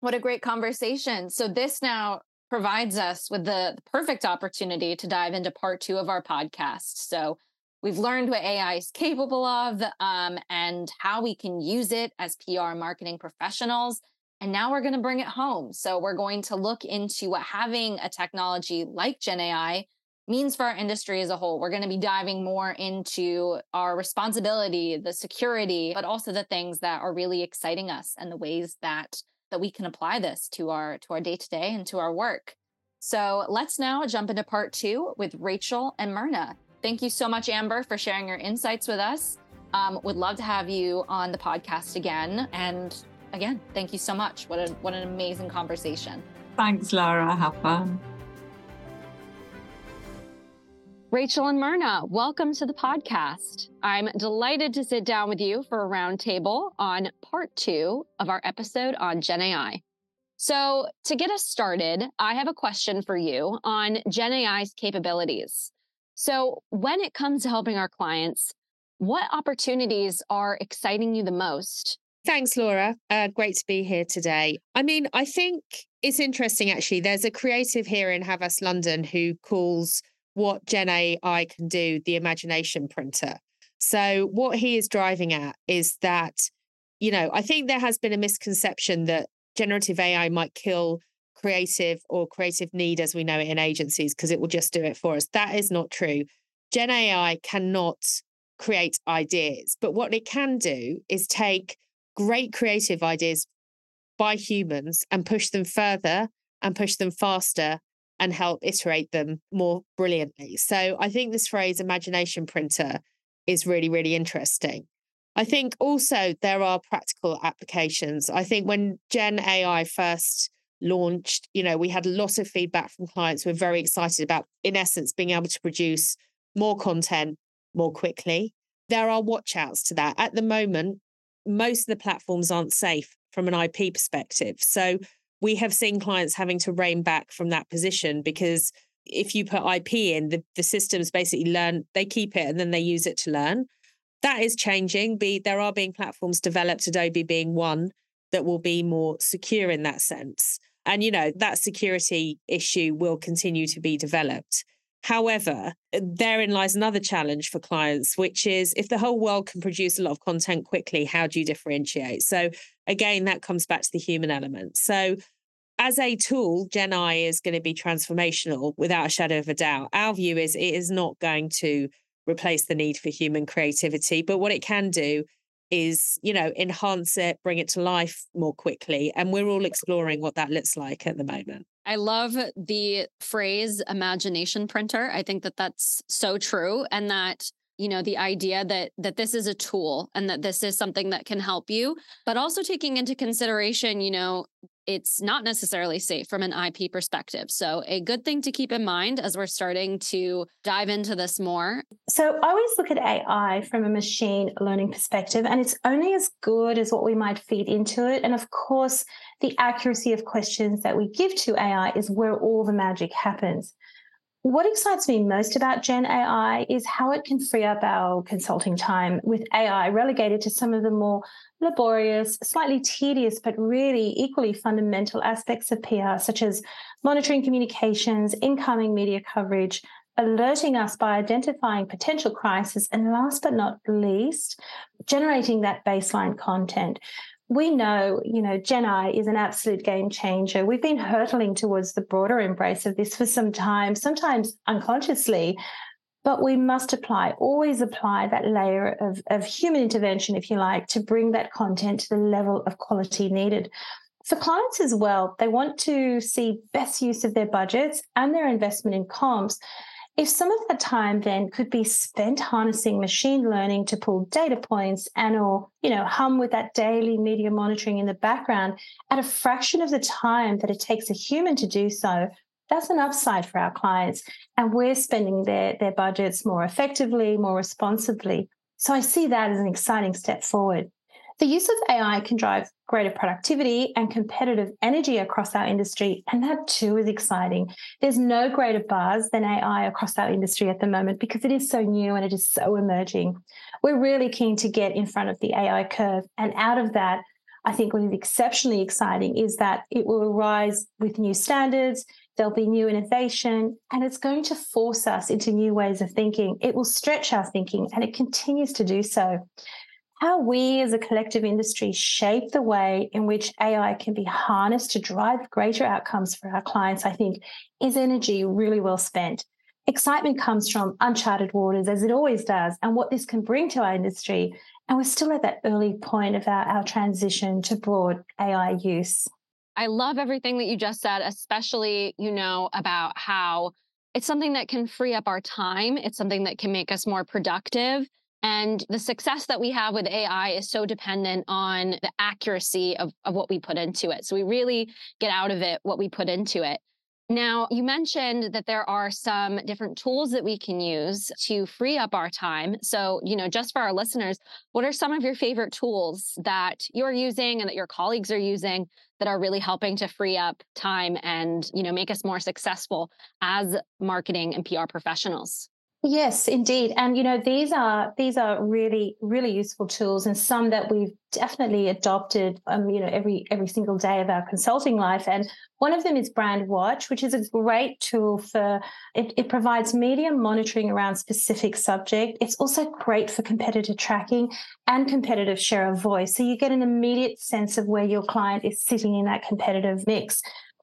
[0.00, 1.30] what a great conversation.
[1.30, 6.08] So this now provides us with the, perfect opportunity to dive into part two of
[6.08, 6.96] our podcast.
[6.96, 7.38] So
[7.82, 12.36] we've learned what AI is capable of um, and how we can use it as
[12.36, 14.00] PR marketing professionals.
[14.40, 15.72] And now we're going to bring it home.
[15.72, 19.86] So we're going to look into what having a technology like Gen AI
[20.30, 21.58] means for our industry as a whole.
[21.60, 26.78] We're going to be diving more into our responsibility, the security, but also the things
[26.78, 30.70] that are really exciting us and the ways that that we can apply this to
[30.70, 32.54] our to our day-to-day and to our work.
[33.00, 36.56] So let's now jump into part two with Rachael and Myrna.
[36.82, 39.38] Thank you so much, Umbar, for sharing your insights with us.
[39.74, 42.48] Um, would love to have you on the podcast again.
[42.52, 42.94] And
[43.32, 44.44] again, thank you so much.
[44.48, 46.22] What a what an amazing conversation.
[46.56, 47.34] Thanks, Lara.
[47.34, 47.98] Have fun.
[51.12, 53.66] Rachael and Myrna, welcome to the podcast.
[53.82, 58.40] I'm delighted to sit down with you for a roundtable on part two of our
[58.44, 59.82] episode on Gen AI.
[60.36, 65.72] So, to get us started, I have a question for you on Gen AI's capabilities.
[66.14, 68.52] So, when it comes to helping our clients,
[68.98, 71.98] what opportunities are exciting you the most?
[72.24, 72.94] Thanks, Lara.
[73.10, 74.58] Uh, great to be here today.
[74.76, 75.64] I mean, I think
[76.02, 77.00] it's interesting actually.
[77.00, 80.02] There's a creative here in Havas London who calls
[80.40, 83.38] what Gen AI can do, the imagination printer.
[83.78, 86.48] So, what he is driving at is that,
[86.98, 91.00] you know, I think there has been a misconception that generative AI might kill
[91.34, 94.82] creative or creative need as we know it in agencies because it will just do
[94.82, 95.26] it for us.
[95.34, 96.24] That is not true.
[96.72, 98.02] Gen AI cannot
[98.58, 101.76] create ideas, but what it can do is take
[102.16, 103.46] great creative ideas
[104.16, 106.28] by humans and push them further
[106.62, 107.78] and push them faster
[108.20, 110.56] and help iterate them more brilliantly.
[110.58, 113.00] So I think this phrase imagination printer
[113.46, 114.86] is really, really interesting.
[115.34, 118.28] I think also there are practical applications.
[118.28, 120.50] I think when Gen AI first
[120.82, 124.22] launched, you know, we had a lot of feedback from clients who were very excited
[124.22, 126.16] about, in essence, being able to produce
[126.54, 127.38] more content
[127.74, 128.52] more quickly.
[128.88, 130.14] There are watchouts to that.
[130.18, 130.98] At the moment,
[131.46, 134.56] most of the platforms aren't safe from an IP perspective.
[134.58, 134.98] So
[135.40, 138.72] we have seen clients having to rein back from that position because
[139.06, 142.70] if you put IP in, the, the systems basically learn, they keep it and then
[142.70, 143.66] they use it to learn.
[144.22, 145.16] that is changing.
[145.16, 147.90] Be there are being platforms developed, Adobe being one,
[148.32, 150.58] that will be more secure in that sense.
[150.86, 154.64] And you know, that security issue will continue to be developed.
[155.02, 159.98] However, therein lies another challenge for clients, which is if the whole world can produce
[159.98, 162.22] a lot of content quickly, how do you differentiate?
[162.22, 162.50] So,
[162.86, 164.76] again, that comes back to the human element.
[164.76, 165.16] So,
[165.78, 169.54] as a tool, Gen AI is going to be transformational without a shadow of a
[169.54, 169.88] doubt.
[169.94, 171.88] Our view is it is not going to
[172.26, 175.24] replace the need for human creativity, but what it can do
[175.70, 179.12] is, you know, enhance it, bring it to life more quickly.
[179.16, 181.66] And we're all exploring what that looks like at the moment.
[181.90, 185.10] I love the phrase imagination printer.
[185.12, 189.34] I think that that's so true and that you know the idea that that this
[189.34, 192.98] is a tool and that this is something that can help you but also taking
[192.98, 194.44] into consideration you know
[194.86, 197.50] it's not necessarily safe from an IP perspective.
[197.50, 201.38] So, a good thing to keep in mind as we're starting to dive into this
[201.38, 201.82] more.
[202.08, 206.30] So, I always look at AI from a machine learning perspective, and it's only as
[206.40, 208.22] good as what we might feed into it.
[208.24, 209.04] And of course,
[209.40, 213.74] the accuracy of questions that we give to AI is where all the magic happens.
[214.42, 218.74] What excites me most about Gen AI is how it can free up our consulting
[218.74, 221.22] time with AI relegated to some of the more
[221.60, 226.62] laborious, slightly tedious, but really equally fundamental aspects of PR, such as
[227.04, 229.82] monitoring communications, incoming media coverage,
[230.16, 234.58] alerting us by identifying potential crisis, and last but not least,
[235.04, 236.98] generating that baseline content
[237.50, 240.64] we know, you know, Gen AI is an absolute game changer.
[240.64, 245.58] We've been hurtling towards the broader embrace of this for some time, sometimes unconsciously,
[246.22, 250.86] but we must apply, always apply that layer of, of human intervention, if you like,
[250.88, 253.68] to bring that content to the level of quality needed.
[254.24, 258.46] For clients as well, they want to see best use of their budgets and their
[258.46, 259.56] investment in comms
[260.20, 264.56] if some of that time then could be spent harnessing machine learning to pull data
[264.56, 268.78] points and or you know hum with that daily media monitoring in the background
[269.10, 272.28] at a fraction of the time that it takes a human to do so
[272.68, 274.22] that's an upside for our clients.
[274.56, 278.48] And we're spending their their budgets more effectively more responsibly.
[278.76, 280.90] So i see that as an exciting step forward
[281.40, 286.22] the use of ai can drive greater productivity and competitive energy across our industry.
[286.30, 287.68] And that too is exciting.
[288.00, 291.70] There's no greater buzz than AI across our industry at the moment because it is
[291.70, 293.36] so new and it is so emerging.
[293.82, 296.24] We're really keen to get in front of the AI curve.
[296.36, 297.22] And out of that,
[297.64, 302.04] I think what is exceptionally exciting is that it will arise with new standards,
[302.36, 306.56] there'll be new innovation, and it's going to force us into new ways of thinking.
[306.60, 309.46] It will stretch our thinking, and it continues to do so
[310.20, 314.90] how we as a collective industry shape the way in which AI can be harnessed
[314.90, 317.42] to drive greater outcomes for our clients, I think,
[317.80, 319.46] is energy really well spent.
[319.86, 323.80] Excitement comes from uncharted waters, as it always does, and what this can bring to
[323.80, 324.54] our industry.
[324.88, 329.26] And we're still at that early point of our, our transition to broad AI use.
[329.74, 333.72] I love everything that you just said, especially, you know, about how
[334.12, 335.96] it's something that can free up our time.
[335.96, 338.06] It's something that can make us more productive.
[338.42, 343.12] And the success that we have with AI is so dependent on the accuracy of,
[343.24, 344.24] of what we put into it.
[344.24, 346.80] So we really get out of it what we put into it.
[347.30, 351.96] Now, you mentioned that there are some different tools that we can use to free
[351.96, 352.74] up our time.
[352.82, 354.36] So, you know, just for our listeners,
[354.72, 358.38] what are some of your favorite tools that you're using and that your colleagues are
[358.38, 358.88] using
[359.20, 363.12] that are really helping to free up time and, you know, make us more successful
[363.40, 365.68] as marketing and PR professionals?
[366.02, 366.94] Yes, indeed.
[366.96, 371.12] And you know, these are these are really really useful tools and some that we've
[371.30, 375.28] definitely adopted um, you know, every every single day of our consulting life.
[375.28, 375.46] And
[375.76, 378.80] one of them is Brandwatch, which is a great tool for
[379.14, 382.38] it, it provides media monitoring around specific subject.
[382.40, 384.50] It's also great for competitor tracking
[384.86, 386.34] and competitive share of voice.
[386.34, 390.06] So you get an immediate sense of where your client is sitting in that competitive
[390.06, 390.40] mix.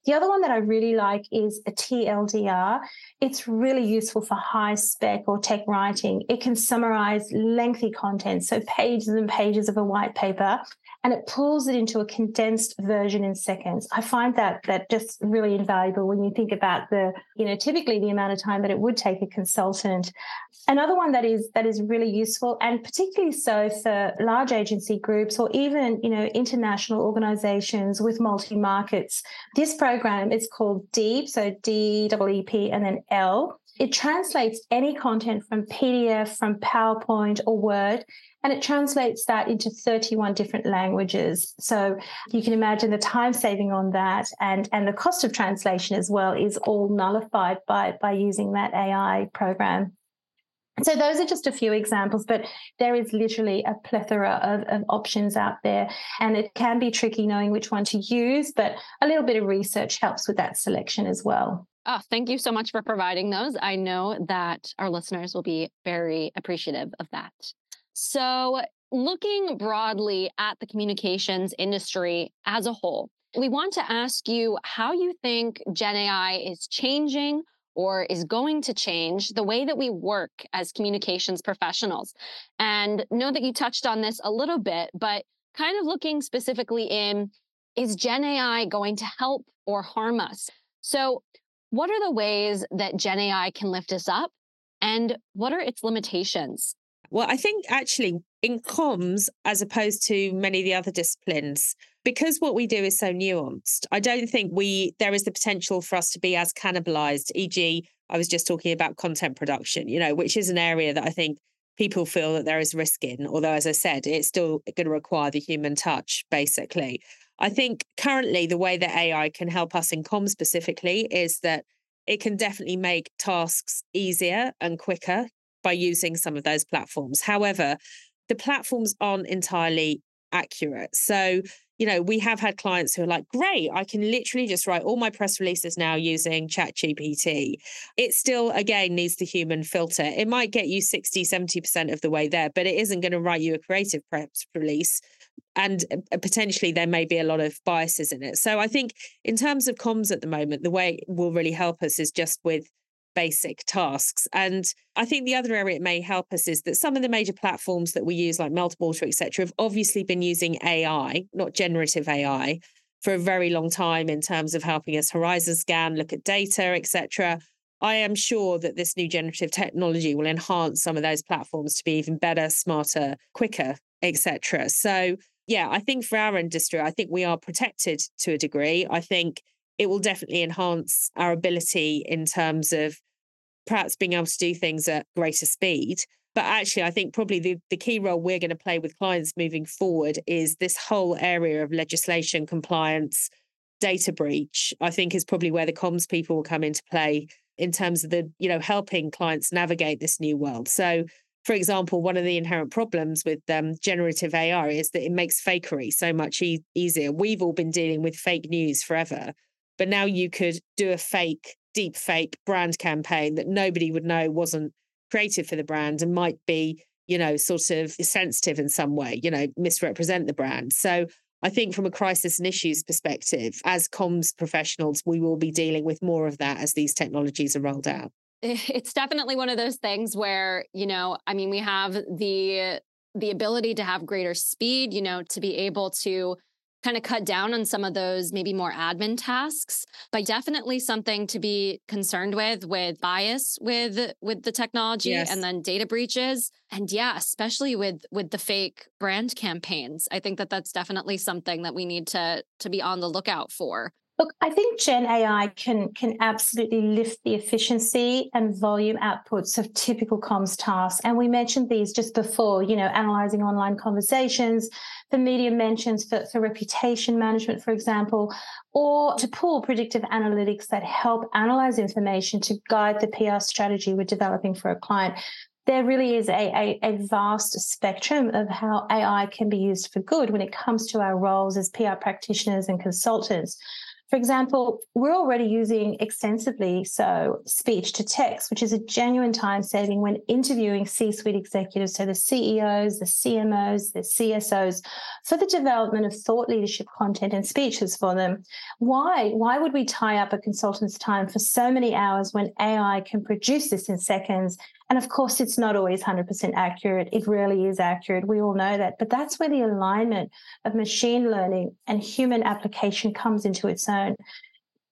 [0.08, 2.80] The other one that I really like is a TLDR.
[3.20, 6.24] It's really useful for high spec or tech writing.
[6.30, 10.62] It can summarize lengthy content, so pages and pages of a white paper,
[11.08, 13.88] and it pulls it into a condensed version in seconds.
[13.94, 17.98] I find that that just really invaluable when you think about the, you know, typically
[17.98, 20.12] the amount of time that it would take a consultant.
[20.68, 25.40] Another one that is that is really useful and particularly so for large agency groups
[25.40, 29.24] or even, you know, international organizations with multi markets.
[29.56, 33.62] This program is called Deep, so D E P and then L.
[33.80, 38.06] It translates any content from PDF, from PowerPoint or Word
[38.48, 41.54] and it translates that into 31 different languages.
[41.60, 41.98] So
[42.32, 46.10] you can imagine the time saving on that and, and the cost of translation as
[46.10, 49.98] well is all nullified by, by using that AI program.
[50.84, 52.46] So those are just a few examples, but
[52.80, 55.90] there is literally a plethora of, of, options out there.
[56.20, 59.46] And it can be tricky knowing which one to use, but a little bit of
[59.46, 61.68] research helps with that selection as well.
[61.90, 63.56] Oh, thank you so much for providing those.
[63.62, 67.32] I know that our listeners will be very appreciative of that.
[67.94, 68.62] So,
[68.92, 74.92] looking broadly at the communications industry as a whole, we want to ask you how
[74.92, 79.90] you think Gen AI is changing or is going to change the way that we
[79.90, 82.14] work as communications professionals.
[82.60, 85.24] And know that you touched on this a little bit, but
[85.56, 87.32] kind of looking specifically in
[87.78, 90.50] is Gen AI going to help or harm us?
[90.82, 91.22] So,
[91.70, 94.32] what are the ways that Gen AI can lift us up?
[94.82, 96.76] And what are its limitations?
[97.10, 102.38] Well, I think actually in comms, as opposed to many of the other disciplines, because
[102.40, 105.96] what we do is so nuanced, I don't think we there is the potential for
[105.96, 107.32] us to be as cannibalized.
[107.34, 111.04] E.g., I was just talking about content production, you know, which is an area that
[111.04, 111.38] I think
[111.78, 113.28] people feel that there is risk in.
[113.28, 117.02] Although, as I said, it's still going to require the human touch, basically.
[117.40, 121.66] I think currently the way that AI can help us in comms specifically is that
[122.08, 125.28] it can definitely make tasks easier and quicker
[125.64, 127.22] by using some of those platforms.
[127.22, 127.78] However,
[128.28, 130.02] the platforms aren't entirely
[130.32, 130.96] accurate.
[130.96, 131.42] So,
[131.78, 134.82] you know, we have had clients who are like, great, I can literally just write
[134.82, 137.56] all my press releases now using ChatGPT.
[137.98, 140.04] It still, again, needs the human filter.
[140.04, 143.20] It might get you 60, 70% of the way there, but it isn't going to
[143.20, 145.02] write you a creative press release.
[145.56, 148.38] And uh, potentially there may be a lot of biases in it.
[148.38, 151.52] So I think in terms of comms at the moment, the way it will really
[151.52, 152.68] help us is just with
[153.18, 154.28] basic tasks.
[154.32, 154.64] And
[154.96, 157.34] I think the other area it may help us is that some of the major
[157.34, 162.60] platforms that we use, like Meltwater, etc., have obviously been using AI, not generative AI,
[163.02, 166.76] for a very long time in terms of helping us horizon scan, look at data,
[166.76, 167.40] etc.
[167.82, 171.84] I am sure that this new generative technology will enhance some of those platforms to
[171.84, 174.70] be even better, smarter, quicker, etc.
[174.70, 175.16] So
[175.48, 178.86] yeah, I think for our industry, I think we are protected to a degree.
[178.88, 179.42] I think
[179.80, 183.00] it will definitely enhance our ability in terms of
[183.68, 186.00] perhaps being able to do things at greater speed.
[186.34, 189.34] But actually, I think probably the, the key role we're going to play with clients
[189.38, 193.30] moving forward is this whole area of legislation, compliance,
[193.80, 194.74] data breach.
[194.80, 198.12] I think is probably where the comms people will come into play in terms of
[198.12, 200.68] the, you know, helping clients navigate this new world.
[200.68, 201.06] So,
[201.44, 205.44] for example, one of the inherent problems with um, generative AI is that it makes
[205.44, 207.12] fakery so much e- easier.
[207.12, 209.34] We've all been dealing with fake news forever,
[209.78, 214.32] but now you could do a fake deep fake brand campaign that nobody would know
[214.32, 214.74] wasn't
[215.12, 219.22] created for the brand and might be, you know, sort of sensitive in some way,
[219.22, 220.74] you know, misrepresent the brand.
[220.74, 221.06] So
[221.44, 225.86] I think from a crisis and issues perspective, as comms professionals, we will be dealing
[225.86, 228.12] with more of that as these technologies are rolled out.
[228.42, 232.82] Eh, it's definitely one of those things where, you know, I mean, we have the
[233.14, 236.38] the ability to have greater speed, you know, to be able to
[236.84, 241.28] kind of cut down on some of those maybe more admin tasks but definitely something
[241.28, 245.32] to be concerned with with bias with with the technology yes.
[245.32, 250.38] and then data breaches and yeah especially with with the fake brand campaigns i think
[250.38, 254.34] that that's definitely something that we need to to be on the lookout for Look,
[254.42, 260.20] I think Gen AI can can absolutely lift the efficiency and volume outputs of typical
[260.20, 261.02] comms tasks.
[261.04, 264.70] And we mentioned these just before, you know, analyzing online conversations,
[265.12, 268.34] the media mentions for, for reputation management, for example,
[268.74, 274.04] or to pull predictive analytics that help analyze information to guide the PR strategy we're
[274.04, 275.18] developing for a client
[275.68, 280.00] there really is a, a, a, vast spectrum of how AI can be used for
[280.00, 283.58] good when it comes to our roles as PR practitioners and consultants.
[284.10, 289.62] For example, we're already using extensively so speech to text, which is a genuine time
[289.62, 294.82] saving when interviewing C suite executives, so the CEOs, the CMOs, the CSOs,
[295.26, 298.44] for the development of thought leadership content and speeches for them.
[298.80, 299.32] Why?
[299.32, 303.22] Why would we tie up a consultant's time for so many hours when AI can
[303.24, 304.58] produce this in seconds
[304.90, 307.10] and of course, it's not always 100% accurate.
[307.12, 308.26] It rarely is accurate.
[308.26, 308.98] We all know that.
[308.98, 310.32] But that's where the alignment
[310.64, 314.16] of machine learning and human application comes into its own.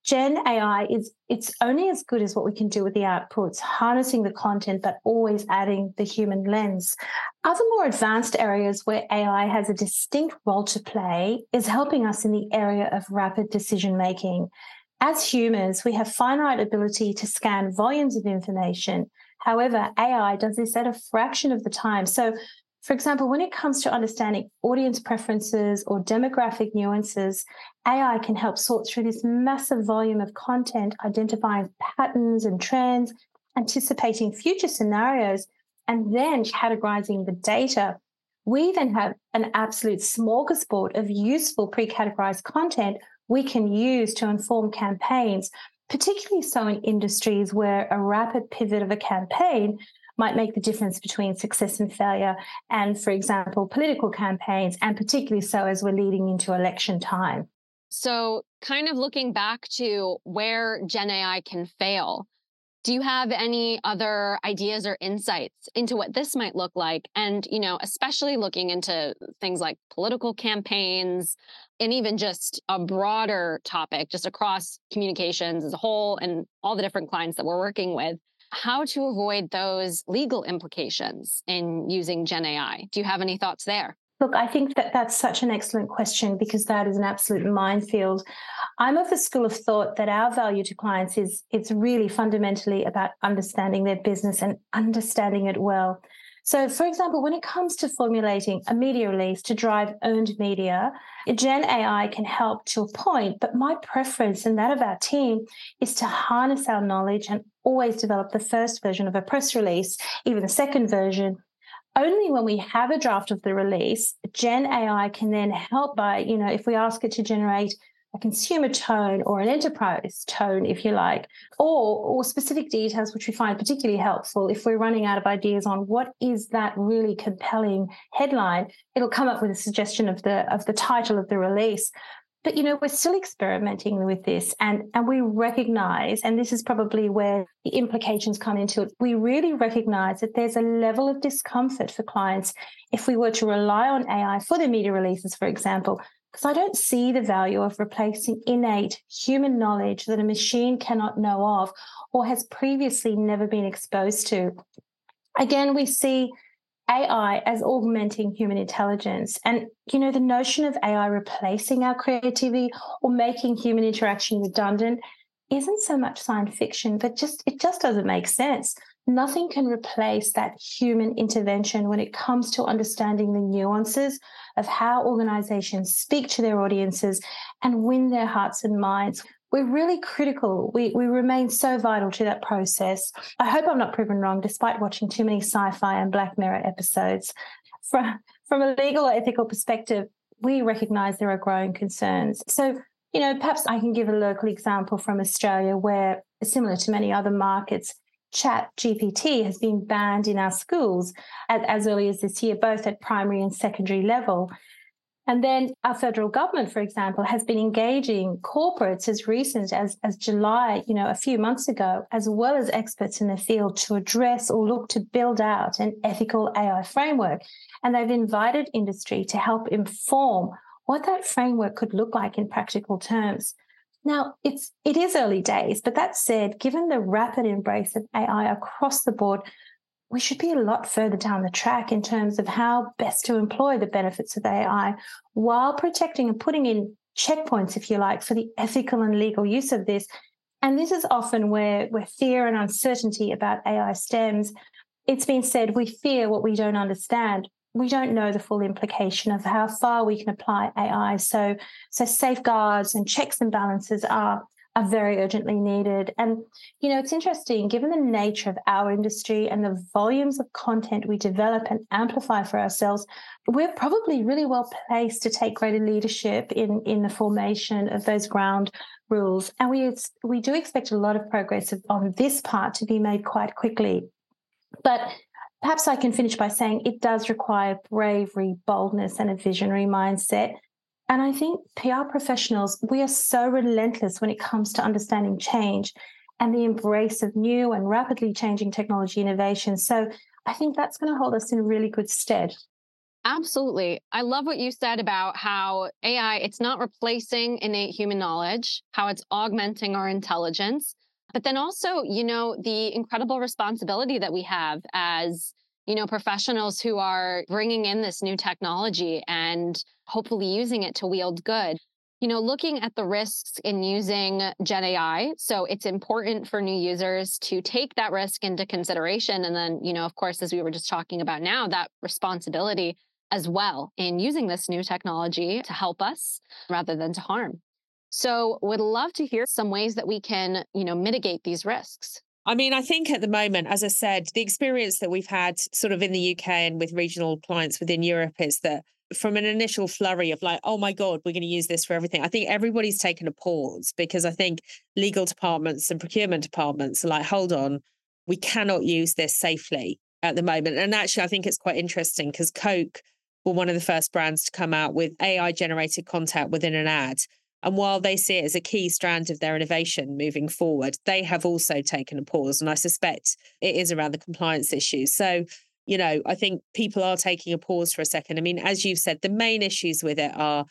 [0.04, 3.58] Gen AI is it's only as good as what we can do with the outputs,
[3.58, 6.96] harnessing the content, but always adding the human lens.
[7.44, 12.24] Other more advanced areas where AI has a distinct role to play is helping us
[12.24, 14.50] in the area of rapid decision making.
[15.02, 19.10] As humans, we have finite ability to scan volumes of information
[19.46, 22.08] However, AI does this at a fraction of the time.
[22.08, 22.34] So,
[22.82, 27.46] for example, when it comes to understanding audience preferences or demographic nuances,
[27.88, 33.14] AI can help sort through this massive volume of content, identifying patterns and trends,
[33.56, 35.46] anticipating future scenarios,
[35.88, 37.98] and then categorizing the data,
[38.46, 44.30] we then have an absolute smorgasbord of useful pre categorized content we can use to
[44.30, 45.52] inform campaigns,
[45.90, 49.78] particularly so in industries where a rapid pivot of a campaign
[50.18, 52.36] might make the difference between success and failure.
[52.70, 57.50] And for example, political campaigns, and particularly so as we're leading into election time.
[57.90, 62.28] So, kind of looking back to where Gen AI can fail,
[62.84, 67.08] do you have any other ideas or insights into what this might look like?
[67.16, 71.36] And, you know, especially looking into things like political campaigns
[71.80, 76.82] and even just a broader topic, just across communications as a whole and all the
[76.82, 78.18] different clients that we're working with
[78.52, 82.88] how to avoid those legal implications in using Gen AI.
[82.92, 83.98] Do you have any thoughts there?
[84.22, 88.26] Look, I think that that's such an excellent question because that is an absolute minefield.
[88.80, 92.86] I'm of the school of thought that our value to clients is it's really fundamentally
[92.86, 96.02] about understanding their business and understanding it well.
[96.46, 100.92] So, for example, when it comes to formulating a media release to drive earned media,
[101.34, 105.44] Gen AI can help to a point, but my preference and that of our team
[105.82, 109.98] is to harness our knowledge and always develop the first version of a press release,
[110.24, 111.38] even the second version.
[111.96, 116.20] Only when we have a draft of the release, Gen AI can then help by,
[116.20, 117.74] you know, if we ask it to generate
[118.16, 121.28] a consumer tone or an enterprise tone, if you like,
[121.60, 125.66] or, or specific details, which we find particularly helpful if we're running out of ideas
[125.66, 130.52] on what is that really compelling headline, it'll come up with a suggestion of the
[130.54, 131.92] of the title of the release.
[132.46, 136.62] But you know, we're still experimenting with this and, and we recognize, and this is
[136.62, 141.22] probably where the implications come into it, we really recognize that there's a level of
[141.22, 142.54] discomfort for clients
[142.92, 146.00] if we were to rely on AI for their media releases, for example,
[146.36, 151.18] because I don't see the value of replacing innate human knowledge that a machine cannot
[151.18, 151.72] know of
[152.12, 154.52] or has previously never been exposed to.
[155.40, 156.34] Again, we see
[156.90, 159.40] AI as augmenting human intelligence.
[159.46, 162.70] And, you know, the notion of AI replacing our creativity
[163.02, 165.00] or making human interaction redundant
[165.50, 168.76] isn't so much science fiction, but just it just doesn't make sense.
[169.08, 174.20] Nothing can replace that human intervention when it comes to understanding the nuances
[174.58, 177.22] of how organizations speak to their audiences
[177.64, 179.24] and win their hearts and minds.
[179.52, 180.72] We're really critical.
[180.74, 183.12] We, we remain so vital to that process.
[183.40, 186.64] I hope I'm not proven wrong, despite watching too many sci fi and Black Mirror
[186.66, 187.32] episodes.
[187.90, 190.08] From, from a legal or ethical perspective,
[190.42, 192.42] we recognize there are growing concerns.
[192.48, 192.82] So,
[193.14, 197.14] you know, perhaps I can give a local example from Australia where, similar to many
[197.14, 197.94] other markets,
[198.36, 201.14] Chat GPT has been banned in our schools
[201.50, 204.52] as early as this year, both at primary and secondary level.
[205.28, 210.18] And then our federal government, for example, has been engaging corporates as recent as, as
[210.18, 213.96] July, you know, a few months ago, as well as experts in the field to
[213.96, 217.42] address or look to build out an ethical AI framework.
[217.84, 220.52] And they've invited industry to help inform
[220.86, 223.56] what that framework could look like in practical terms.
[224.06, 228.52] Now, it's it is early days, but that said, given the rapid embrace of AI
[228.52, 229.42] across the board,
[230.12, 233.36] we should be a lot further down the track in terms of how best to
[233.36, 234.94] employ the benefits of AI
[235.34, 239.72] while protecting and putting in checkpoints, if you like, for the ethical and legal use
[239.72, 240.06] of this.
[240.62, 244.54] And this is often where, where fear and uncertainty about AI stems.
[245.08, 249.34] It's been said we fear what we don't understand we don't know the full implication
[249.34, 251.18] of how far we can apply AI.
[251.18, 251.58] So,
[251.92, 254.44] so safeguards and checks and balances are
[254.78, 256.14] are very urgently needed.
[256.18, 256.40] And
[256.82, 261.06] you know, it's interesting given the nature of our industry and the volumes of content
[261.06, 263.06] we develop and amplify for ourselves,
[263.48, 268.28] we're probably really well placed to take greater leadership in in the formation of those
[268.28, 268.72] ground
[269.10, 269.52] rules.
[269.60, 273.26] And we we do expect a lot of progress on this part to be made
[273.26, 274.08] quite quickly.
[274.84, 275.02] But
[275.66, 280.54] Perhaps I can finish by saying it does require bravery, boldness, and a visionary mindset.
[281.10, 285.92] And I think PR professionals, we are so relentless when it comes to understanding change
[286.40, 289.76] and the embrace of new and rapidly changing technology innovation.
[289.76, 290.08] So
[290.46, 292.54] I think that's going to hold us in really good stead.
[293.26, 294.02] Absolutely.
[294.12, 299.08] I love what you said about how AI, it's not replacing innate human knowledge, how
[299.08, 300.96] it's augmenting our intelligence.
[301.36, 305.54] But then also, you know, the incredible responsibility that we have as,
[305.86, 311.08] you know, professionals who are bringing in this new technology and hopefully using it to
[311.08, 311.78] wield good.
[312.22, 315.34] You know, looking at the risks in using Gen AI.
[315.38, 319.44] So it's important for new users to take that risk into consideration.
[319.44, 322.96] And then, you know, of course, as we were just talking about now, that responsibility
[323.30, 327.60] as well in using this new technology to help us rather than to harm.
[328.16, 332.22] So would love to hear some ways that we can, you know, mitigate these risks.
[332.46, 335.60] I mean, I think at the moment, as I said, the experience that we've had
[335.74, 339.44] sort of in the UK and with regional clients within Europe is that from an
[339.44, 342.22] initial flurry of like, oh my God, we're going to use this for everything.
[342.22, 344.60] I think everybody's taken a pause because I think
[344.96, 347.82] legal departments and procurement departments are like, hold on,
[348.28, 350.78] we cannot use this safely at the moment.
[350.78, 353.02] And actually, I think it's quite interesting because Coke
[353.44, 356.88] were one of the first brands to come out with AI generated content within an
[356.88, 357.18] ad.
[357.66, 361.24] And while they see it as a key strand of their innovation moving forward, they
[361.24, 362.62] have also taken a pause.
[362.62, 365.16] And I suspect it is around the compliance issues.
[365.16, 365.46] So,
[365.88, 368.38] you know, I think people are taking a pause for a second.
[368.38, 370.66] I mean, as you've said, the main issues with it are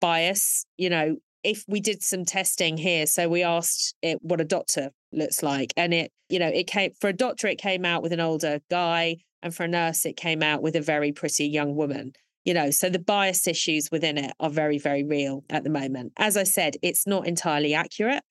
[0.00, 0.66] bias.
[0.76, 4.90] You know, if we did some testing here, so we asked it what a doctor
[5.12, 8.12] looks like, and it, you know, it came for a doctor, it came out with
[8.12, 11.74] an older guy, and for a nurse, it came out with a very pretty young
[11.74, 12.12] woman
[12.44, 16.12] you know so the bias issues within it are very very real at the moment.
[16.16, 18.22] As i said it's not entirely accurate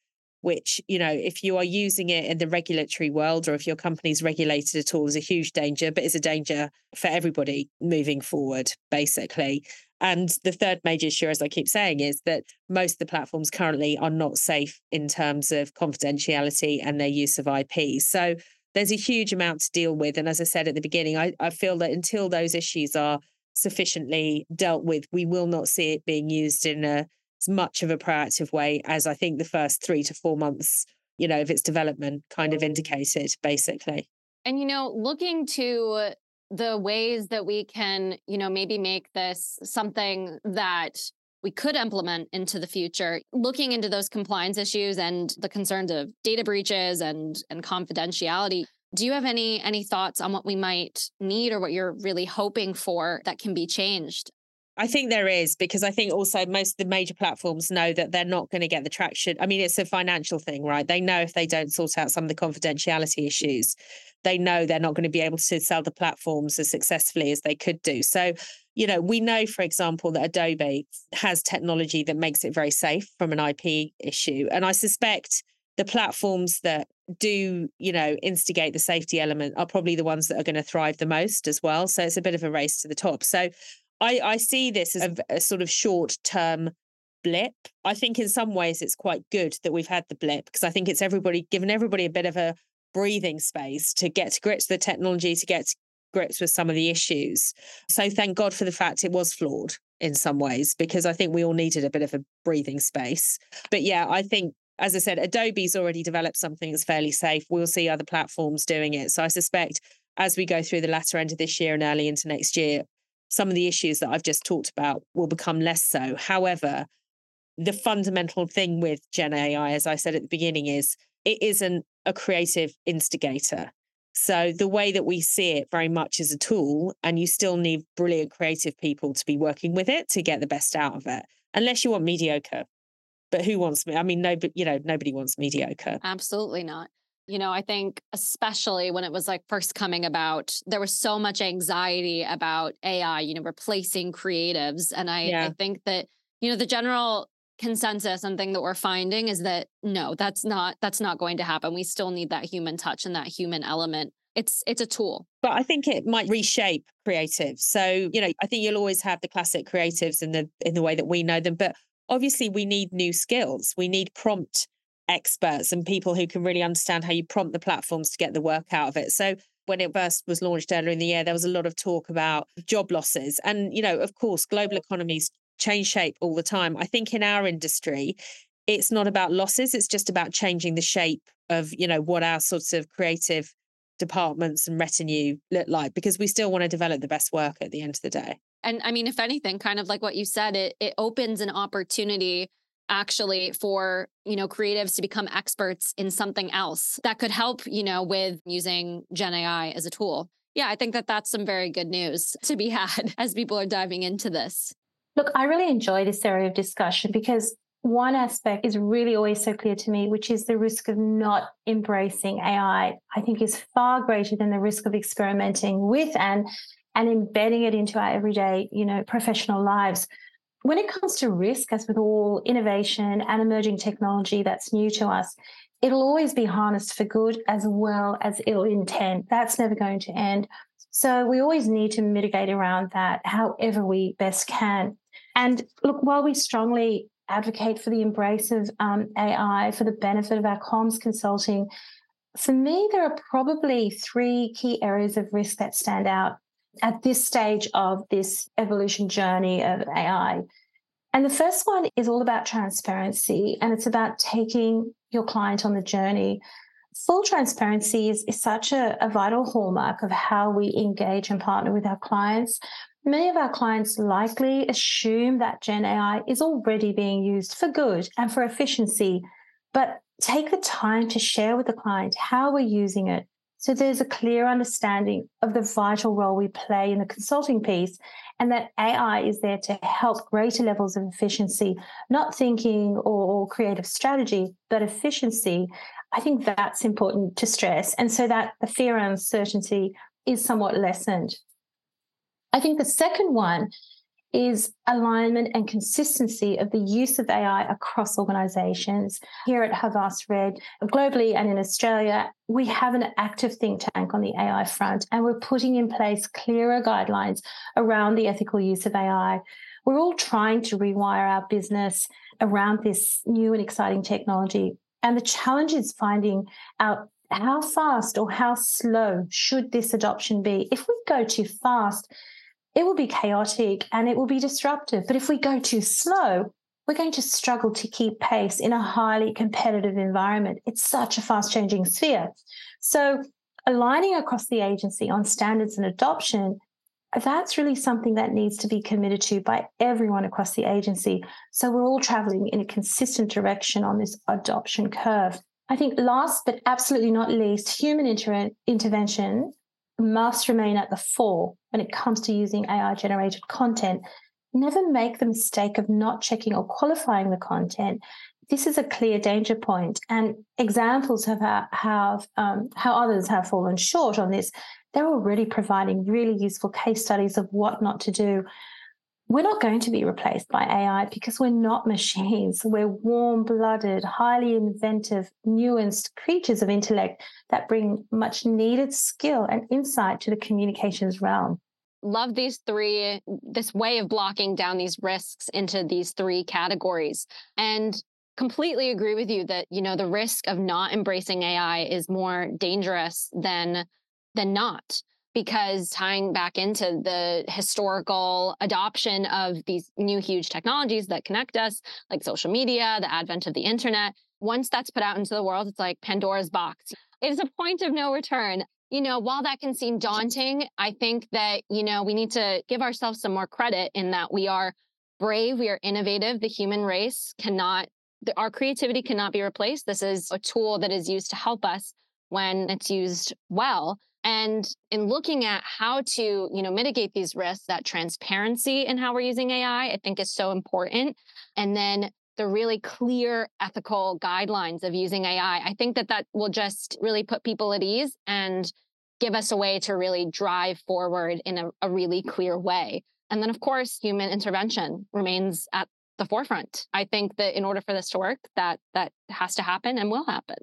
[0.41, 3.75] which you know if you are using it in the regulatory world or if your
[3.75, 8.21] company's regulated at all is a huge danger but it's a danger for everybody moving
[8.21, 9.63] forward basically.
[10.03, 13.49] And the third major issue as i keep saying is that most of the platforms
[13.51, 18.35] currently are not safe in terms of confidentiality and their use of ip so
[18.73, 20.17] there's a huge amount to deal with.
[20.17, 23.19] And as i said at the beginning i, I feel that until those issues are
[23.53, 27.07] sufficiently dealt with, we will not see it being used in a,
[27.41, 30.85] as much of a proactive way as I think the first three to four months,
[31.17, 32.67] you know, of its development kind of mm-hmm.
[32.67, 34.09] indicated, basically.
[34.45, 36.13] And, you know, looking to
[36.49, 40.99] the ways that we can, you know, maybe make this something that
[41.43, 46.09] we could implement into the future looking into those compliance issues and the concerns of
[46.23, 51.09] data breaches and and confidentiality do you have any any thoughts on what we might
[51.19, 54.31] need or what you're really hoping for that can be changed?
[54.77, 58.11] I think there is because I think also most of the major platforms know that
[58.11, 59.35] they're not going to get the traction.
[59.39, 60.87] I mean, it's a financial thing, right?
[60.87, 63.75] They know if they don't sort out some of the confidentiality issues,
[64.23, 67.41] they know they're not going to be able to sell the platforms as successfully as
[67.41, 68.01] they could do.
[68.01, 68.33] So,
[68.73, 73.07] you know, we know, for example, that Adobe has technology that makes it very safe
[73.19, 74.47] from an IP issue.
[74.51, 75.43] And I suspect
[75.77, 76.87] the platforms that
[77.19, 80.63] do you know instigate the safety element are probably the ones that are going to
[80.63, 81.87] thrive the most as well.
[81.87, 83.23] So it's a bit of a race to the top.
[83.23, 83.49] So
[83.99, 86.71] i i see this as a, a sort of short term
[87.23, 87.53] blip.
[87.85, 90.69] I think in some ways it's quite good that we've had the blip because i
[90.69, 92.55] think it's everybody given everybody a bit of a
[92.93, 95.75] breathing space to get to grips with the technology to get to
[96.13, 97.53] grips with some of the issues.
[97.89, 101.33] So thank god for the fact it was flawed in some ways because i think
[101.33, 103.37] we all needed a bit of a breathing space.
[103.69, 107.45] But yeah i think as I said, Adobe's already developed something that's fairly safe.
[107.49, 109.11] We'll see other platforms doing it.
[109.11, 109.79] So I suspect
[110.17, 112.83] as we go through the latter end of this year and early into next year,
[113.29, 116.15] some of the issues that I've just talked about will become less so.
[116.17, 116.87] However,
[117.57, 121.85] the fundamental thing with Gen AI, as I said at the beginning, is it isn't
[122.07, 123.71] a creative instigator.
[124.13, 127.55] So the way that we see it very much is a tool, and you still
[127.55, 131.03] need brilliant creative people to be working with it to get the best out of
[131.05, 131.23] it,
[131.53, 132.65] unless you want mediocre
[133.31, 133.95] but who wants me?
[133.95, 135.99] I mean, no, but you know, nobody wants mediocre.
[136.03, 136.89] Absolutely not.
[137.27, 141.17] You know, I think especially when it was like first coming about, there was so
[141.17, 144.91] much anxiety about AI, you know, replacing creatives.
[144.95, 145.45] And I, yeah.
[145.45, 146.07] I think that,
[146.41, 150.75] you know, the general consensus and thing that we're finding is that no, that's not
[150.81, 151.73] that's not going to happen.
[151.73, 155.51] We still need that human touch and that human element it's it's a tool but
[155.51, 159.27] i think it might reshape creatives so you know i think you'll always have the
[159.27, 161.75] classic creatives in the in the way that we know them but
[162.11, 163.73] obviously we need new skills.
[163.77, 164.67] We need prompt
[165.07, 168.41] experts and people who can really understand how you prompt the platforms to get the
[168.41, 169.11] work out of it.
[169.11, 169.35] So
[169.65, 172.09] when it first was launched earlier in the year, there was a lot of talk
[172.09, 173.39] about job losses.
[173.43, 176.75] And, you know, of course, global economies change shape all the time.
[176.77, 178.15] I think in our industry,
[178.67, 182.39] it's not about losses, it's just about changing the shape of, you know, what our
[182.39, 183.53] sorts of creative
[183.99, 187.71] departments and retinue look like because we still want to develop the best work at
[187.71, 188.39] the end of the day.
[188.63, 191.49] And I mean, if anything, kind of like what you said, it it opens an
[191.49, 192.47] opportunity
[192.91, 197.83] actually for you know creatives to become experts in something else that could help you
[197.83, 200.29] know with using gen ai as a tool.
[200.53, 203.65] Yeah i think that that's some very good news to be had as people are
[203.65, 204.73] diving into this.
[205.15, 209.53] Look i really enjoy this area of discussion because one aspect is really always so
[209.53, 214.01] clear to me which is the risk of not embracing ai i think is far
[214.01, 216.47] greater than the risk of experimenting with and
[216.95, 220.07] and embedding it into our everyday, you know, professional lives.
[220.63, 225.07] When it comes to risk, as with all innovation and emerging technology that's new to
[225.07, 225.35] us,
[225.81, 229.25] it'll always be harnessed for good as well as ill intent.
[229.29, 230.47] That's never going to end.
[230.91, 234.97] So we always need to mitigate around that however we best can.
[235.35, 240.37] And look, while we strongly advocate for the embrace of um, AI for the benefit
[240.37, 241.69] of our comms consulting
[242.37, 246.37] For me, there are probably three key areas of risk that stand out
[246.81, 250.41] at this stage of this evolution journey of AI.
[251.13, 255.73] And the first one is all about transparency, and it's about taking your client on
[255.73, 256.41] the journey.
[257.05, 261.73] Full transparency is, is such a, a vital hallmark of how we engage and partner
[261.73, 262.59] with our clients.
[263.03, 268.07] Many of our clients likely assume that Gen AI is already being used for good
[268.17, 269.21] and for efficiency,
[269.73, 273.25] but take the time to share with the client how we're using it.
[273.61, 277.99] So there's a clear understanding of the vital role we play in the consulting piece
[278.39, 281.75] and that AI is there to help greater levels of efficiency,
[282.09, 285.67] not thinking or, creative strategy, but efficiency.
[286.11, 287.93] I think that's important to stress.
[287.93, 289.93] And so that the fear and uncertainty
[290.25, 291.35] is somewhat lessened.
[292.51, 293.69] I think the second one
[294.33, 299.19] is alignment and consistency of the use of AI across organizations.
[299.45, 300.53] Here at Havas Red,
[300.83, 305.23] globally and in Australia, we have an active think tank on the AI front, and
[305.23, 307.41] we're putting in place clearer guidelines
[307.75, 309.39] around the ethical use of AI.
[309.85, 312.07] We're all trying to rewire our business
[312.39, 314.77] around this new and exciting technology.
[315.03, 316.45] And the challenge is finding
[316.79, 320.67] out how fast or how slow should this adoption be.
[320.71, 322.11] If we go too fast,
[322.75, 325.03] it will be chaotic and it will be disruptive.
[325.07, 326.53] But if we go too slow,
[326.87, 330.59] we're going to struggle to keep pace in a highly competitive environment.
[330.65, 332.29] It's such a fast changing sphere.
[332.79, 333.23] So,
[333.67, 336.59] aligning across the agency on standards and adoption,
[337.23, 341.23] that's really something that needs to be committed to by everyone across the agency.
[341.51, 345.39] So, we're all traveling in a consistent direction on this adoption curve.
[345.69, 349.53] I think last but absolutely not least, human inter- intervention
[350.01, 354.01] must remain at the fore when it comes to using AI generated content.
[354.53, 358.01] Never make the mistake of not checking or qualifying the content.
[358.49, 363.77] This is a clear danger point, and examples of how, um, how others have fallen
[363.77, 364.51] short on this.
[364.93, 368.43] They're already providing really useful case studies of what not to do
[369.31, 372.63] we're not going to be replaced by AI because we're not machines.
[372.65, 379.63] We're warm blooded, highly inventive, nuanced creatures of intellect that bring much needed skill and
[379.71, 381.61] insight to the communications realm.
[382.03, 387.25] Love these three, this way of blocking down these risks into these three categories.
[387.55, 387.95] And
[388.35, 392.49] completely agree with you that, you know, the risk of not embracing AI is more
[392.57, 393.85] dangerous than
[394.35, 395.01] than not
[395.33, 401.81] because tying back into the historical adoption of these new huge technologies that connect us,
[402.09, 405.67] like social media, the advent of the internet, once that's put out into the world,
[405.67, 406.93] it's like Pandora's box.
[407.21, 408.63] It's a point of no return.
[408.89, 412.61] You know, while that can seem daunting, I think that, you know, we need to
[412.67, 414.73] give ourselves some more credit in that we are
[415.19, 416.41] brave, we are innovative.
[416.41, 417.87] The human race cannot,
[418.35, 419.85] our creativity cannot be replaced.
[419.85, 421.93] This is a tool that is used to help us
[422.29, 423.97] when it's used well.
[424.23, 429.13] And in looking at how to, you know, mitigate these risks, that transparency in how
[429.13, 431.17] we're using AI, I think is so important.
[431.57, 436.49] And then the really clear ethical guidelines of using AI, I think that that will
[436.49, 438.71] just really put people at ease and
[439.19, 443.03] give us a way to really drive forward in a, a really clear way.
[443.29, 446.87] And then, of course, human intervention remains at the forefront.
[446.93, 450.11] I think that in order for this to work, that that has to happen and
[450.11, 450.57] will happen.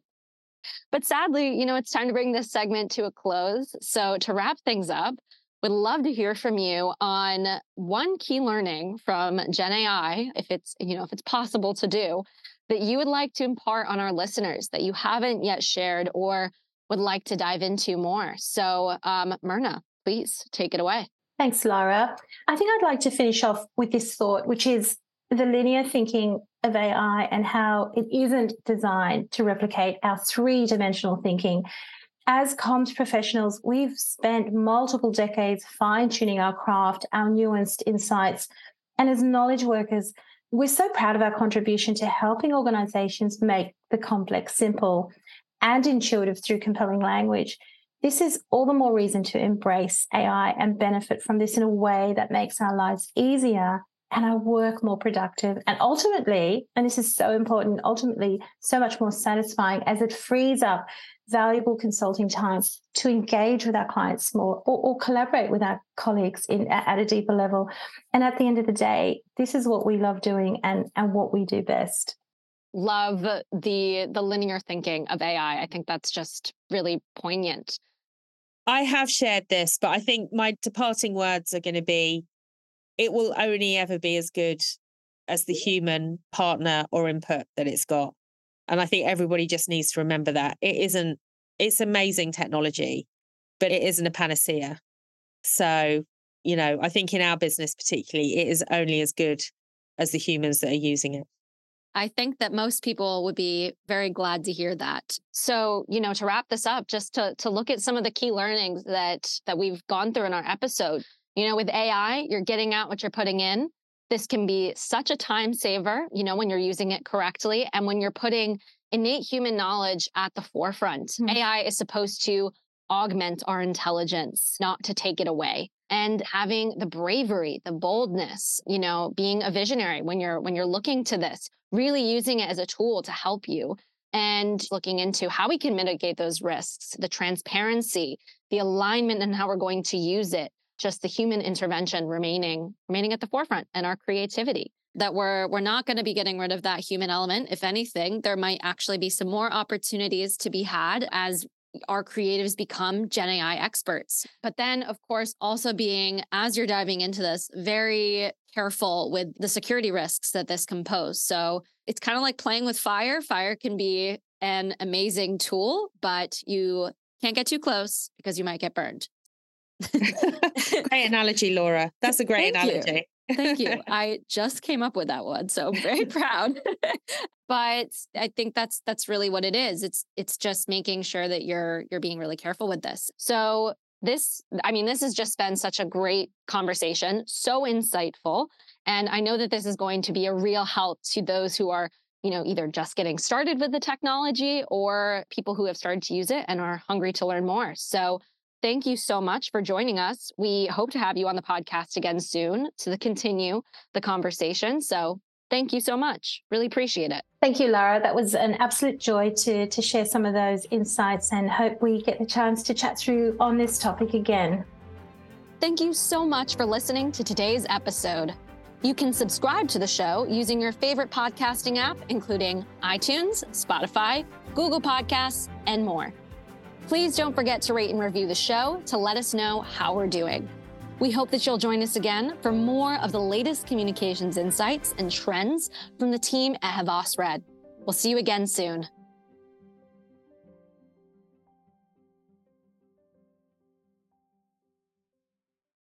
[0.90, 3.74] But sadly, you know, it's time to bring this segment to a close.
[3.80, 5.14] So to wrap things up,
[5.62, 10.76] would love to hear from you on one key learning from Gen AI, if it's,
[10.78, 12.22] you know, if it's possible to do,
[12.68, 16.52] that you would like to impart on our listeners that you haven't yet shared or
[16.90, 18.34] would like to dive into more.
[18.36, 21.08] So, um, Myrna, please take it away.
[21.38, 22.16] Thanks, Lara.
[22.46, 24.96] I think I'd like to finish off with this thought, which is
[25.30, 31.16] the linear thinking of AI and how it isn't designed to replicate our three dimensional
[31.16, 31.62] thinking.
[32.26, 38.48] As comms professionals, we've spent multiple decades fine tuning our craft, our nuanced insights.
[38.98, 40.12] And as knowledge workers,
[40.50, 45.12] we're so proud of our contribution to helping organizations make the complex simple
[45.60, 47.58] and intuitive through compelling language.
[48.02, 51.68] This is all the more reason to embrace AI and benefit from this in a
[51.68, 55.58] way that makes our lives easier and our work more productive.
[55.66, 60.62] And ultimately, and this is so important, ultimately, so much more satisfying as it frees
[60.62, 60.86] up
[61.28, 62.62] valuable consulting time
[62.94, 67.04] to engage with our clients more or, or collaborate with our colleagues in, at a
[67.04, 67.68] deeper level.
[68.12, 71.12] And at the end of the day, this is what we love doing and, and
[71.12, 72.16] what we do best.
[72.74, 75.62] Love the the linear thinking of AI.
[75.62, 77.78] I think that's just really poignant.
[78.66, 82.24] I have shared this, but I think my departing words are going to be
[82.98, 84.60] it will only ever be as good
[85.28, 88.14] as the human partner or input that it's got.
[88.66, 91.18] And I think everybody just needs to remember that it isn't
[91.58, 93.06] it's amazing technology,
[93.58, 94.78] but it isn't a panacea.
[95.42, 96.04] So,
[96.44, 99.40] you know, I think in our business, particularly, it is only as good
[99.98, 101.24] as the humans that are using it.
[101.94, 105.18] I think that most people would be very glad to hear that.
[105.32, 108.10] So, you know, to wrap this up, just to to look at some of the
[108.10, 111.04] key learnings that that we've gone through in our episode.
[111.38, 113.68] You know, with AI, you're getting out what you're putting in.
[114.10, 117.86] This can be such a time saver, you know, when you're using it correctly and
[117.86, 118.58] when you're putting
[118.90, 121.10] innate human knowledge at the forefront.
[121.10, 121.36] Mm-hmm.
[121.36, 122.50] AI is supposed to
[122.90, 125.70] augment our intelligence, not to take it away.
[125.90, 130.66] And having the bravery, the boldness, you know, being a visionary when you're when you're
[130.66, 133.76] looking to this, really using it as a tool to help you
[134.12, 138.18] and looking into how we can mitigate those risks, the transparency,
[138.50, 143.12] the alignment and how we're going to use it, just the human intervention remaining remaining
[143.12, 146.52] at the forefront and our creativity that we're we're not going to be getting rid
[146.52, 147.48] of that human element.
[147.50, 151.46] If anything there might actually be some more opportunities to be had as
[151.86, 154.26] our creatives become gen ai experts.
[154.42, 159.48] But then of course also being as you're diving into this very careful with the
[159.48, 161.20] security risks that this can pose.
[161.20, 163.20] So it's kind of like playing with fire.
[163.20, 168.60] Fire can be an amazing tool but you can't get too close because you might
[168.60, 169.08] get burned
[170.88, 173.02] great analogy Lara that's a great Thank analogy you.
[173.34, 173.80] Thank you.
[173.88, 176.60] I just came up with that one, so I'm very proud.
[177.48, 179.82] but I think that's that's really what it is.
[179.82, 183.10] It's it's just making sure that you're you're being really careful with this.
[183.16, 188.46] So this I mean this has just been such a great conversation, so insightful,
[188.86, 191.70] and I know that this is going to be a real help to those who
[191.70, 191.90] are
[192.22, 196.14] you know either just getting started with the technology or people who have started to
[196.14, 197.74] use it and are hungry to learn more.
[197.74, 198.20] So
[198.60, 200.32] Thank you so much for joining us.
[200.36, 203.62] We hope to have you on the podcast again soon to continue
[203.94, 204.80] the conversation.
[204.80, 206.42] So thank you so much.
[206.50, 207.22] Really appreciate it.
[207.40, 208.00] Thank you, Lara.
[208.00, 212.02] That was an absolute joy to, to share some of those insights and hope we
[212.02, 214.64] get the chance to chat through on this topic again.
[215.60, 218.34] Thank you so much for listening to today's episode.
[218.82, 224.80] You can subscribe to the show using your favorite podcasting app, including iTunes, Spotify, Google
[224.80, 226.12] Podcasts, and more.
[226.88, 230.06] Please don't forget to rate and review the show to let us know how we're
[230.06, 230.48] doing.
[231.00, 235.10] We hope that you'll join us again for more of the latest communications insights and
[235.10, 235.68] trends
[235.98, 237.44] from the team at Havas Red.
[237.80, 238.86] We'll see you again soon.